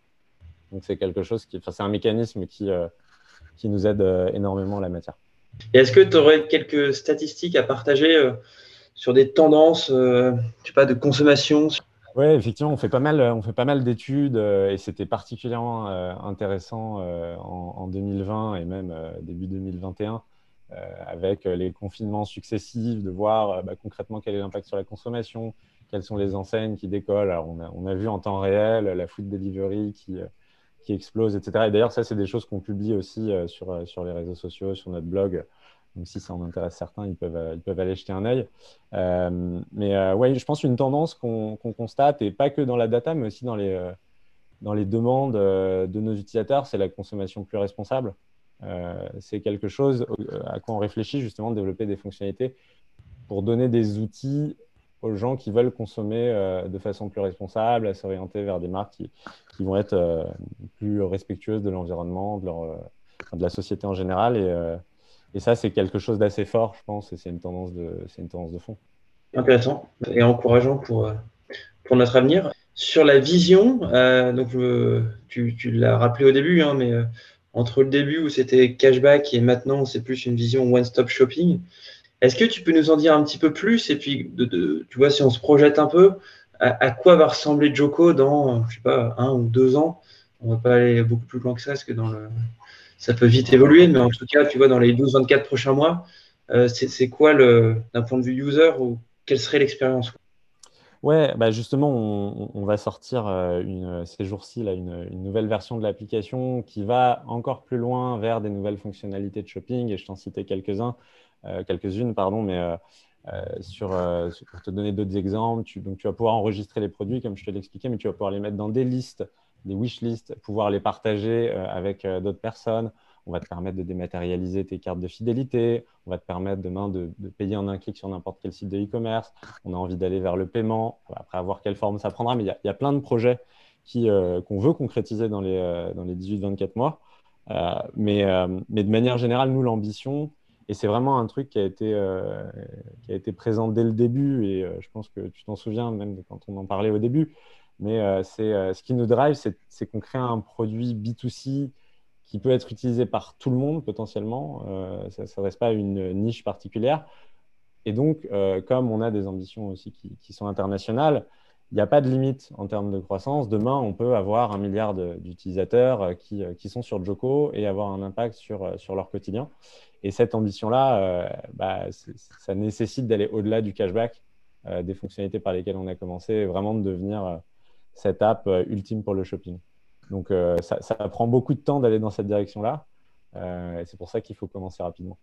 Donc 0.71 0.83
c'est 0.85 0.97
quelque 0.97 1.23
chose 1.23 1.45
qui, 1.45 1.61
c'est 1.65 1.83
un 1.83 1.89
mécanisme 1.89 2.47
qui, 2.47 2.69
euh, 2.69 2.87
qui 3.57 3.69
nous 3.69 3.85
aide 3.85 4.01
énormément 4.33 4.77
en 4.77 4.79
la 4.79 4.89
matière. 4.89 5.15
Est-ce 5.73 5.91
que 5.91 5.99
tu 5.99 6.17
aurais 6.17 6.47
quelques 6.47 6.93
statistiques 6.93 7.55
à 7.55 7.63
partager 7.63 8.31
sur 8.93 9.13
des 9.13 9.31
tendances, 9.31 9.89
je 9.89 10.35
sais 10.65 10.73
pas, 10.73 10.85
de 10.85 10.93
consommation? 10.93 11.69
Oui, 12.15 12.25
effectivement, 12.25 12.73
on 12.73 12.77
fait 12.77 12.89
pas 12.89 12.99
mal, 12.99 13.21
on 13.21 13.41
fait 13.41 13.53
pas 13.53 13.63
mal 13.63 13.83
d'études 13.83 14.35
et 14.35 14.75
c'était 14.77 15.05
particulièrement 15.05 15.87
intéressant 16.25 16.99
en, 16.99 17.75
en, 17.77 17.87
2020 17.87 18.55
et 18.55 18.65
même 18.65 18.93
début 19.21 19.47
2021 19.47 20.15
euh, 20.15 20.17
avec 21.05 21.45
euh, 21.45 21.55
les 21.55 21.71
confinements 21.71 22.25
successifs, 22.25 23.03
de 23.03 23.09
voir 23.09 23.49
euh, 23.49 23.61
bah, 23.61 23.75
concrètement 23.75 24.21
quel 24.21 24.35
est 24.35 24.39
l'impact 24.39 24.67
sur 24.67 24.77
la 24.77 24.83
consommation, 24.83 25.53
quelles 25.89 26.03
sont 26.03 26.17
les 26.17 26.35
enseignes 26.35 26.75
qui 26.75 26.87
décollent. 26.87 27.31
Alors, 27.31 27.47
on 27.47 27.85
a, 27.85 27.95
vu 27.95 28.07
en 28.07 28.19
temps 28.19 28.39
réel 28.39 28.85
la 28.85 29.07
food 29.07 29.29
delivery 29.29 29.93
qui, 29.93 30.17
qui 30.81 30.93
explose, 30.93 31.35
etc. 31.35 31.65
Et 31.67 31.71
d'ailleurs, 31.71 31.91
ça, 31.91 32.03
c'est 32.03 32.15
des 32.15 32.25
choses 32.25 32.45
qu'on 32.45 32.59
publie 32.59 32.93
aussi 32.93 33.31
sur, 33.47 33.75
les 34.03 34.11
réseaux 34.11 34.35
sociaux, 34.35 34.73
sur 34.73 34.91
notre 34.91 35.05
blog. 35.05 35.45
Donc, 35.95 36.07
si 36.07 36.19
ça 36.19 36.33
en 36.33 36.41
intéresse 36.43 36.75
certains, 36.75 37.05
ils 37.05 37.15
peuvent, 37.15 37.79
aller 37.79 37.95
jeter 37.95 38.13
un 38.13 38.25
œil. 38.25 38.47
mais 38.91 40.13
oui, 40.13 40.35
je 40.37 40.43
pense 40.43 40.63
une 40.63 40.75
tendance 40.75 41.13
qu'on 41.13 41.55
constate, 41.55 42.21
et 42.23 42.31
pas 42.31 42.49
que 42.49 42.61
dans 42.61 42.77
la 42.77 42.87
data, 42.87 43.13
mais 43.13 43.27
aussi 43.27 43.45
dans 43.45 43.55
les 43.55 44.85
demandes 44.85 45.33
de 45.35 45.99
nos 45.99 46.13
utilisateurs, 46.15 46.65
c'est 46.65 46.79
la 46.79 46.89
consommation 46.89 47.43
plus 47.43 47.59
responsable. 47.59 48.15
Euh, 48.63 49.07
c'est 49.19 49.41
quelque 49.41 49.67
chose 49.67 50.05
euh, 50.19 50.39
à 50.45 50.59
quoi 50.59 50.75
on 50.75 50.77
réfléchit 50.79 51.21
justement 51.21 51.51
de 51.51 51.55
développer 51.55 51.85
des 51.85 51.97
fonctionnalités 51.97 52.55
pour 53.27 53.43
donner 53.43 53.67
des 53.67 53.99
outils 53.99 54.55
aux 55.01 55.15
gens 55.15 55.35
qui 55.35 55.51
veulent 55.51 55.71
consommer 55.71 56.29
euh, 56.29 56.67
de 56.67 56.79
façon 56.79 57.09
plus 57.09 57.21
responsable, 57.21 57.87
à 57.87 57.93
s'orienter 57.93 58.43
vers 58.43 58.59
des 58.59 58.67
marques 58.67 58.95
qui, 58.95 59.63
vont 59.63 59.75
être 59.75 60.27
plus 60.77 61.01
respectueuses 61.01 61.61
de 61.61 61.69
l'environnement, 61.69 62.39
de, 62.39 63.41
la 63.41 63.49
société 63.49 63.85
en 63.85 63.93
général. 63.93 64.37
Et, 65.33 65.39
ça, 65.39 65.55
c'est 65.55 65.71
quelque 65.71 65.99
chose 65.99 66.17
d'assez 66.17 66.45
fort, 66.45 66.75
je 66.77 66.83
pense, 66.85 67.11
et 67.11 67.17
c'est 67.17 67.29
une, 67.29 67.41
tendance 67.41 67.73
de, 67.73 68.05
une 68.17 68.29
tendance 68.29 68.51
de 68.51 68.57
fond. 68.57 68.77
Intéressant 69.35 69.89
et 70.09 70.23
encourageant 70.23 70.77
pour, 70.77 71.11
pour 71.83 71.95
notre 71.97 72.15
avenir. 72.15 72.51
Sur 72.73 73.05
la 73.05 73.19
vision, 73.19 73.77
donc 74.33 74.49
tu, 75.27 75.55
tu 75.55 75.71
l'as 75.71 75.97
rappelé 75.97 76.25
au 76.25 76.31
début, 76.31 76.61
hein, 76.61 76.73
mais 76.73 76.91
entre 77.55 77.83
le 77.83 77.89
début 77.89 78.19
où 78.19 78.29
c'était 78.29 78.73
cashback 78.73 79.33
et 79.33 79.41
maintenant 79.41 79.85
c'est 79.85 80.03
plus 80.03 80.25
une 80.25 80.35
vision 80.35 80.71
one-stop 80.71 81.07
shopping. 81.07 81.61
Est-ce 82.21 82.35
que 82.35 82.45
tu 82.45 82.61
peux 82.61 82.71
nous 82.71 82.91
en 82.91 82.97
dire 82.97 83.15
un 83.15 83.23
petit 83.23 83.37
peu 83.37 83.53
plus 83.53 83.89
et 83.89 83.95
puis 83.95 84.29
de, 84.31 84.85
tu 84.89 84.97
vois 84.97 85.09
si 85.09 85.23
on 85.23 85.29
se 85.29 85.39
projette 85.39 85.79
un 85.79 85.87
peu 85.87 86.13
à, 86.59 86.91
quoi 86.91 87.15
va 87.17 87.27
ressembler 87.27 87.73
Joko 87.75 88.13
dans 88.13 88.65
je 88.69 88.75
sais 88.75 88.81
pas 88.81 89.15
un 89.17 89.31
ou 89.31 89.47
deux 89.47 89.75
ans? 89.75 90.01
On 90.41 90.51
va 90.51 90.57
pas 90.57 90.75
aller 90.75 91.01
beaucoup 91.03 91.25
plus 91.25 91.39
loin 91.39 91.53
que 91.53 91.61
ça 91.61 91.71
parce 91.71 91.83
que 91.83 91.93
dans 91.93 92.09
le 92.09 92.29
ça 92.97 93.13
peut 93.13 93.25
vite 93.25 93.51
évoluer, 93.51 93.87
mais 93.87 93.99
en 93.99 94.09
tout 94.09 94.25
cas 94.25 94.45
tu 94.45 94.57
vois 94.57 94.67
dans 94.67 94.79
les 94.79 94.93
12-24 94.93 95.43
prochains 95.43 95.73
mois, 95.73 96.05
euh, 96.51 96.67
c'est 96.67 97.09
quoi 97.09 97.33
le 97.33 97.77
d'un 97.93 98.01
point 98.03 98.17
de 98.19 98.23
vue 98.23 98.47
user 98.47 98.71
ou 98.79 98.99
quelle 99.25 99.39
serait 99.39 99.59
l'expérience? 99.59 100.13
Ouais, 101.05 101.35
bah 101.37 101.51
justement, 101.51 101.91
on, 102.55 102.65
va 102.65 102.77
sortir 102.77 103.27
euh, 103.27 103.61
une, 103.61 104.07
ces 104.07 104.25
jours-ci 104.25 104.61
une, 104.61 105.07
nouvelle 105.21 105.47
version 105.47 105.77
de 105.77 105.83
l'application 105.83 106.63
qui 106.63 106.83
va 106.83 107.21
encore 107.27 107.63
plus 107.63 107.77
loin 107.77 108.17
vers 108.17 108.41
des 108.41 108.49
nouvelles 108.49 108.79
fonctionnalités 108.79 109.43
de 109.43 109.47
shopping. 109.47 109.89
Et 109.89 109.97
je 109.99 110.05
t'en 110.07 110.15
citais 110.15 110.45
quelques-uns, 110.45 110.95
euh, 111.45 111.63
quelques-unes, 111.63 112.15
pardon, 112.15 112.41
mais 112.41 112.57
euh, 112.57 112.75
pour 114.49 114.61
te 114.63 114.71
donner 114.71 114.93
d'autres 114.93 115.15
exemples, 115.15 115.63
tu, 115.63 115.79
donc 115.79 115.99
tu 115.99 116.07
vas 116.07 116.13
pouvoir 116.13 116.33
enregistrer 116.33 116.81
les 116.81 116.89
produits 116.89 117.21
comme 117.21 117.37
je 117.37 117.45
te 117.45 117.51
l'expliquais, 117.51 117.87
mais 117.87 117.97
tu 117.97 118.07
vas 118.07 118.13
pouvoir 118.13 118.31
les 118.31 118.39
mettre 118.39 118.57
dans 118.57 118.69
des 118.69 118.83
listes, 118.83 119.23
des 119.63 119.75
wish 119.75 120.01
lists, 120.01 120.33
pouvoir 120.41 120.71
les 120.71 120.79
partager 120.79 121.51
avec 121.51 122.05
d'autres 122.07 122.41
personnes 122.41 122.91
on 123.25 123.31
va 123.31 123.39
te 123.39 123.47
permettre 123.47 123.77
de 123.77 123.83
dématérialiser 123.83 124.65
tes 124.65 124.79
cartes 124.79 124.99
de 124.99 125.07
fidélité, 125.07 125.85
on 126.05 126.11
va 126.11 126.17
te 126.17 126.25
permettre 126.25 126.61
demain 126.61 126.89
de, 126.89 127.11
payer 127.37 127.55
en 127.55 127.67
un 127.67 127.77
clic 127.77 127.97
sur 127.97 128.07
n'importe 128.07 128.39
quel 128.41 128.53
site 128.53 128.69
de 128.69 128.77
e-commerce, 128.77 129.33
on 129.63 129.73
a 129.73 129.77
envie 129.77 129.97
d'aller 129.97 130.19
vers 130.19 130.35
le 130.35 130.47
paiement, 130.47 130.99
après 131.13 131.41
voir 131.41 131.61
quelle 131.61 131.75
forme 131.75 131.99
ça 131.99 132.11
prendra, 132.11 132.35
mais 132.35 132.43
il 132.43 132.55
y, 132.63 132.69
a 132.69 132.73
plein 132.73 132.93
de 132.93 132.99
projets 132.99 133.39
euh, 133.95 134.41
qu'on 134.41 134.59
veut 134.59 134.73
concrétiser 134.73 135.29
dans 135.29 135.41
les, 135.41 135.57
euh, 135.57 135.93
dans 135.93 136.03
les 136.03 136.15
18-24 136.15 136.71
mois. 136.75 136.99
Euh, 137.51 137.73
mais, 137.95 138.23
de 138.23 138.89
manière 138.89 139.17
générale, 139.17 139.51
nous, 139.51 139.61
l'ambition, 139.61 140.31
et 140.67 140.73
c'est 140.73 140.87
vraiment 140.87 141.19
un 141.19 141.25
truc 141.27 141.49
qui 141.49 141.59
a, 141.59 141.63
été, 141.63 141.93
qui 143.03 143.11
a 143.11 143.15
été 143.15 143.31
présent 143.31 143.67
dès 143.67 143.83
le 143.83 143.91
début, 143.91 144.45
et 144.45 144.65
je 144.79 144.87
pense 144.91 145.09
que 145.09 145.27
tu 145.27 145.43
t'en 145.45 145.55
souviens 145.55 145.91
même 145.91 146.23
quand 146.27 146.39
on 146.47 146.57
en 146.57 146.65
parlait 146.65 146.89
au 146.89 146.97
début, 146.97 147.35
mais 147.79 148.23
c'est 148.23 148.73
ce 148.73 148.81
qui 148.81 148.95
nous 148.95 149.05
drive, 149.05 149.35
c'est 149.35 149.85
qu'on 149.85 149.99
crée 149.99 150.17
un 150.17 150.39
produit 150.39 150.95
B2C 150.95 151.69
qui 152.25 152.39
peut 152.39 152.49
être 152.49 152.71
utilisé 152.71 153.05
par 153.05 153.35
tout 153.37 153.49
le 153.49 153.57
monde 153.57 153.83
potentiellement. 153.83 154.65
Euh, 154.67 155.09
ça 155.11 155.23
ne 155.23 155.27
s'adresse 155.27 155.55
pas 155.55 155.67
à 155.67 155.71
une 155.71 156.13
niche 156.13 156.43
particulière. 156.43 157.05
Et 157.85 157.93
donc, 157.93 158.27
euh, 158.31 158.61
comme 158.61 158.91
on 158.91 159.01
a 159.01 159.11
des 159.11 159.27
ambitions 159.27 159.67
aussi 159.67 159.91
qui, 159.91 160.33
sont 160.33 160.47
internationales, 160.47 161.27
il 161.71 161.75
n'y 161.75 161.81
a 161.81 161.87
pas 161.87 162.01
de 162.01 162.09
limite 162.09 162.51
en 162.57 162.67
termes 162.67 162.91
de 162.91 162.99
croissance. 162.99 163.47
Demain, 163.47 163.77
on 163.77 163.93
peut 163.93 164.15
avoir 164.15 164.51
un 164.51 164.57
milliard 164.57 164.95
d'utilisateurs 164.95 166.01
euh, 166.01 166.13
qui, 166.13 166.69
sont 166.69 166.81
sur 166.81 167.03
Joko 167.05 167.51
et 167.53 167.67
avoir 167.67 167.91
un 167.91 168.01
impact 168.01 168.35
sur, 168.35 168.79
sur 168.79 168.95
leur 168.95 169.11
quotidien. 169.11 169.49
Et 170.01 170.11
cette 170.11 170.35
ambition-là, 170.35 171.31
bah, 171.53 171.87
ça 171.91 172.53
nécessite 172.53 173.07
d'aller 173.07 173.27
au-delà 173.27 173.63
du 173.63 173.73
cashback, 173.73 174.21
des 174.83 174.93
fonctionnalités 174.93 175.39
par 175.39 175.53
lesquelles 175.53 175.77
on 175.77 175.87
a 175.87 175.95
commencé, 175.95 176.45
vraiment 176.45 176.75
de 176.75 176.83
devenir 176.83 177.41
cette 177.95 178.21
app 178.21 178.47
ultime 178.67 179.01
pour 179.01 179.15
le 179.15 179.23
shopping. 179.23 179.57
Donc, 180.11 180.31
euh, 180.31 180.57
ça, 180.61 180.95
prend 181.09 181.27
beaucoup 181.27 181.53
de 181.53 181.59
temps 181.59 181.79
d'aller 181.79 181.99
dans 181.99 182.11
cette 182.11 182.27
direction-là. 182.27 182.85
Euh, 183.35 183.83
c'est 183.85 183.97
pour 183.97 184.09
ça 184.09 184.21
qu'il 184.21 184.35
faut 184.35 184.47
commencer 184.47 184.81
rapidement. 184.83 185.17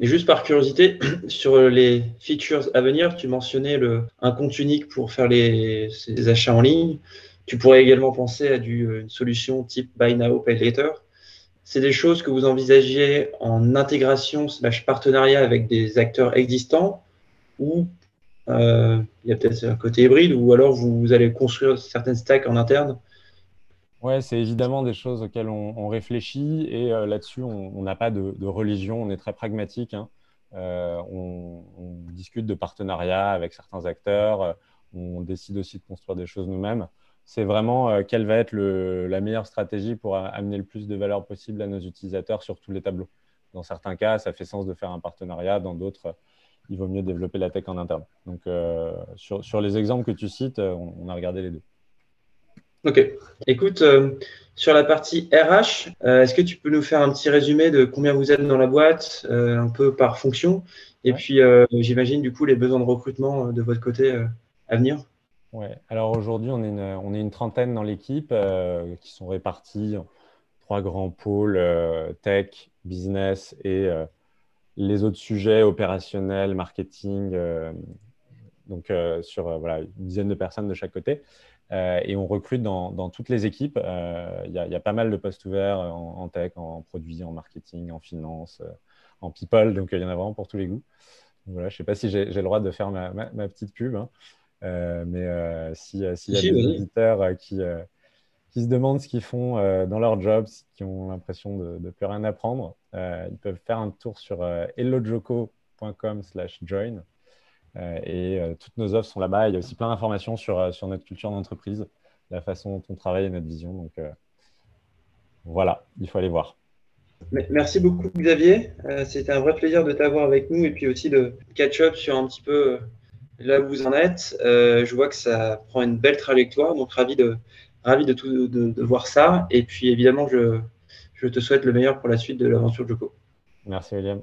Juste 0.00 0.26
par 0.26 0.42
curiosité, 0.42 0.98
sur 1.28 1.68
les 1.68 2.04
features 2.18 2.68
à 2.74 2.80
venir, 2.80 3.16
tu 3.16 3.28
mentionnais 3.28 3.78
un 4.20 4.32
compte 4.32 4.58
unique 4.58 4.88
pour 4.88 5.12
faire 5.12 5.28
les, 5.28 5.88
achats 6.28 6.54
en 6.54 6.60
ligne. 6.60 6.98
Tu 7.46 7.58
pourrais 7.58 7.82
également 7.82 8.12
penser 8.12 8.48
à 8.48 8.58
du, 8.58 9.00
une 9.00 9.10
solution 9.10 9.62
type 9.62 9.90
Buy 9.96 10.16
Now, 10.16 10.40
Pay 10.40 10.56
Later. 10.56 10.90
C'est 11.62 11.80
des 11.80 11.92
choses 11.92 12.22
que 12.22 12.30
vous 12.30 12.44
envisagiez 12.44 13.30
en 13.40 13.74
intégration 13.74 14.48
slash 14.48 14.84
partenariat 14.84 15.42
avec 15.42 15.66
des 15.66 15.98
acteurs 15.98 16.36
existants 16.36 17.02
ou 17.58 17.86
euh, 18.48 19.00
il 19.24 19.30
y 19.30 19.32
a 19.32 19.36
peut-être 19.36 19.64
un 19.64 19.76
côté 19.76 20.02
hybride 20.02 20.32
ou 20.32 20.52
alors 20.52 20.74
vous 20.74 21.12
allez 21.12 21.32
construire 21.32 21.78
certaines 21.78 22.16
stacks 22.16 22.46
en 22.46 22.56
interne 22.56 22.98
Ouais, 24.04 24.20
c'est 24.20 24.38
évidemment 24.38 24.82
des 24.82 24.92
choses 24.92 25.22
auxquelles 25.22 25.48
on, 25.48 25.88
réfléchit 25.88 26.66
et 26.68 26.92
euh, 26.92 27.06
là-dessus, 27.06 27.42
on 27.42 27.80
n'a 27.82 27.96
pas 27.96 28.10
de, 28.10 28.46
religion, 28.46 29.02
on 29.02 29.08
est 29.08 29.16
très 29.16 29.32
pragmatique. 29.32 29.94
Hein. 29.94 30.10
Euh, 30.52 31.00
on, 31.10 31.64
discute 32.12 32.44
de 32.44 32.52
partenariats 32.52 33.30
avec 33.30 33.54
certains 33.54 33.86
acteurs, 33.86 34.42
euh, 34.42 34.52
on 34.92 35.22
décide 35.22 35.56
aussi 35.56 35.78
de 35.78 35.84
construire 35.84 36.16
des 36.16 36.26
choses 36.26 36.48
nous-mêmes. 36.48 36.86
C'est 37.24 37.44
vraiment 37.44 38.02
quelle 38.04 38.26
va 38.26 38.36
être 38.36 38.54
la 38.54 39.20
meilleure 39.22 39.46
stratégie 39.46 39.96
pour 39.96 40.16
amener 40.16 40.58
le 40.58 40.64
plus 40.64 40.86
de 40.86 40.96
valeur 40.96 41.24
possible 41.24 41.62
à 41.62 41.66
nos 41.66 41.80
utilisateurs 41.80 42.42
sur 42.42 42.60
tous 42.60 42.72
les 42.72 42.82
tableaux. 42.82 43.08
Dans 43.54 43.62
certains 43.62 43.96
cas, 43.96 44.18
ça 44.18 44.34
fait 44.34 44.44
sens 44.44 44.66
de 44.66 44.74
faire 44.74 44.90
un 44.90 45.00
partenariat, 45.00 45.60
dans 45.60 45.74
d'autres, 45.74 46.14
il 46.68 46.76
vaut 46.76 46.88
mieux 46.88 47.02
développer 47.02 47.38
la 47.38 47.48
tech 47.48 47.64
en 47.68 47.78
interne. 47.78 48.04
Donc, 48.26 48.42
sur, 49.16 49.42
sur, 49.42 49.62
les 49.62 49.78
exemples 49.78 50.04
que 50.04 50.16
tu 50.16 50.28
cites, 50.28 50.58
on 50.58 51.08
a 51.08 51.14
regardé 51.14 51.40
les 51.40 51.50
deux. 51.50 51.62
Ok. 52.84 53.00
Écoute, 53.46 53.80
euh, 53.80 54.10
sur 54.56 54.74
la 54.74 54.84
partie 54.84 55.30
RH, 55.32 55.88
euh, 56.04 56.22
est-ce 56.22 56.34
que 56.34 56.42
tu 56.42 56.58
peux 56.58 56.68
nous 56.68 56.82
faire 56.82 57.00
un 57.00 57.10
petit 57.10 57.30
résumé 57.30 57.70
de 57.70 57.86
combien 57.86 58.12
vous 58.12 58.30
êtes 58.30 58.46
dans 58.46 58.58
la 58.58 58.66
boîte, 58.66 59.24
euh, 59.30 59.58
un 59.58 59.70
peu 59.70 59.96
par 59.96 60.18
fonction, 60.18 60.62
et 61.02 61.14
puis 61.14 61.40
j'imagine 61.70 62.20
du 62.20 62.32
coup 62.32 62.44
les 62.44 62.56
besoins 62.56 62.78
de 62.78 62.84
recrutement 62.84 63.52
de 63.52 63.62
votre 63.62 63.80
côté 63.80 64.14
à 64.68 64.76
venir? 64.76 64.98
Ouais. 65.52 65.78
Alors 65.88 66.16
aujourd'hui, 66.16 66.50
on, 66.50 66.62
est 66.62 66.68
une, 66.68 66.80
on 66.80 67.14
est 67.14 67.20
une 67.20 67.30
trentaine 67.30 67.74
dans 67.74 67.82
l'équipe 67.82 68.34
qui 69.00 69.12
sont 69.12 69.28
répartis 69.28 69.96
en 69.96 70.06
trois 70.60 70.80
grands 70.80 71.10
pôles 71.10 71.60
tech, 72.22 72.70
business 72.84 73.54
et 73.64 73.88
les 74.76 75.04
autres 75.04 75.18
sujets 75.18 75.62
opérationnels, 75.62 76.54
marketing. 76.54 77.36
donc 78.66 78.90
sur 79.22 79.58
voilà, 79.58 79.80
une 79.80 79.88
dizaine 79.98 80.28
de 80.28 80.34
personnes 80.34 80.68
de 80.68 80.74
chaque 80.74 80.92
côté. 80.92 81.22
Euh, 81.72 82.00
et 82.04 82.14
on 82.16 82.26
recrute 82.26 82.62
dans, 82.62 83.10
toutes 83.10 83.28
les 83.28 83.46
équipes. 83.46 83.78
Euh, 83.82 84.42
il 84.46 84.52
y, 84.52 84.58
a 84.58 84.80
pas 84.80 84.92
mal 84.92 85.10
de 85.10 85.16
postes 85.16 85.44
ouverts 85.46 85.78
en, 85.78 86.28
tech, 86.28 86.52
en 86.56 86.82
produits, 86.82 87.24
en 87.24 87.32
marketing, 87.32 87.90
en 87.90 88.00
finance, 88.00 88.60
euh, 88.60 88.70
en 89.20 89.30
people. 89.30 89.74
Donc, 89.74 89.90
il 89.92 90.00
y 90.00 90.04
en 90.04 90.08
a 90.08 90.14
vraiment 90.14 90.34
pour 90.34 90.48
tous 90.48 90.58
les 90.58 90.66
goûts. 90.66 90.82
voilà, 91.46 91.68
je 91.68 91.74
ne 91.74 91.78
sais 91.78 91.84
pas 91.84 91.94
si 91.94 92.10
j'ai 92.10 92.26
le 92.26 92.42
droit 92.42 92.60
de 92.60 92.70
faire 92.70 92.90
ma, 92.90 93.08
petite 93.48 93.74
pub. 93.74 93.96
Hein. 93.96 94.08
mais 95.06 95.74
s'il 95.74 96.00
y 96.00 96.06
a 96.06 96.14
des 96.14 96.52
auditeurs 96.52 97.36
qui, 97.36 97.60
qui 98.50 98.62
se 98.62 98.68
demandent 98.68 99.00
ce 99.00 99.08
qu'ils 99.08 99.22
font 99.22 99.54
dans 99.86 99.98
leur 99.98 100.20
job, 100.20 100.46
qui 100.74 100.84
ont 100.84 101.10
l'impression 101.10 101.56
de 101.56 101.78
ne 101.78 101.90
plus 101.90 102.06
rien 102.06 102.24
apprendre, 102.24 102.76
ils 102.92 103.38
peuvent 103.40 103.60
faire 103.64 103.78
un 103.78 103.90
tour 103.90 104.18
sur 104.18 104.44
hellojoko.com/join. 104.76 106.96
Euh, 106.96 107.00
et 107.76 108.38
euh, 108.40 108.54
toutes 108.58 108.76
nos 108.76 108.94
offres 108.94 109.10
sont 109.10 109.20
là-bas. 109.20 109.48
Il 109.48 109.52
y 109.52 109.56
a 109.56 109.58
aussi 109.58 109.74
plein 109.74 109.88
d'informations 109.88 110.36
sur, 110.36 110.58
euh, 110.58 110.72
sur 110.72 110.86
notre 110.86 111.04
culture 111.04 111.30
d'entreprise, 111.30 111.86
la 112.30 112.40
façon 112.40 112.76
dont 112.76 112.82
on 112.88 112.94
travaille 112.94 113.24
et 113.24 113.30
notre 113.30 113.46
vision. 113.46 113.72
Donc 113.72 113.92
voilà, 115.44 115.84
il 116.00 116.08
faut 116.08 116.18
aller 116.18 116.28
voir. 116.28 116.56
Merci 117.32 117.80
beaucoup 117.80 118.10
Xavier. 118.10 118.72
C'était 119.04 119.32
un 119.32 119.40
vrai 119.40 119.54
plaisir 119.54 119.84
de 119.84 119.92
t'avoir 119.92 120.24
avec 120.24 120.50
nous 120.50 120.64
et 120.64 120.70
puis 120.70 120.88
aussi 120.88 121.10
de 121.10 121.34
catch-up 121.54 121.96
sur 121.96 122.16
un 122.16 122.26
petit 122.26 122.42
peu 122.42 122.78
là 123.38 123.60
où 123.60 123.68
vous 123.68 123.86
en 123.86 123.92
êtes. 123.92 124.36
je 124.40 124.94
vois 124.94 125.08
que 125.08 125.14
ça 125.14 125.62
prend 125.68 125.82
une 125.82 125.96
belle 125.96 126.16
trajectoire, 126.16 126.74
donc 126.74 126.92
ravi 126.92 127.14
de, 127.14 127.36
ravi 127.84 128.04
de, 128.04 128.14
tout, 128.14 128.48
de, 128.48 128.82
voir 128.82 129.06
ça. 129.06 129.46
Et 129.50 129.62
puis 129.62 129.90
évidemment, 129.90 130.28
je, 130.28 130.60
je 131.14 131.28
te 131.28 131.40
souhaite 131.40 131.64
le 131.64 131.72
meilleur 131.72 132.00
pour 132.00 132.08
la 132.08 132.16
suite 132.16 132.38
de 132.38 132.46
l'aventure 132.46 132.88
Joko. 132.88 133.14
Merci 133.66 133.94
William. 133.94 134.22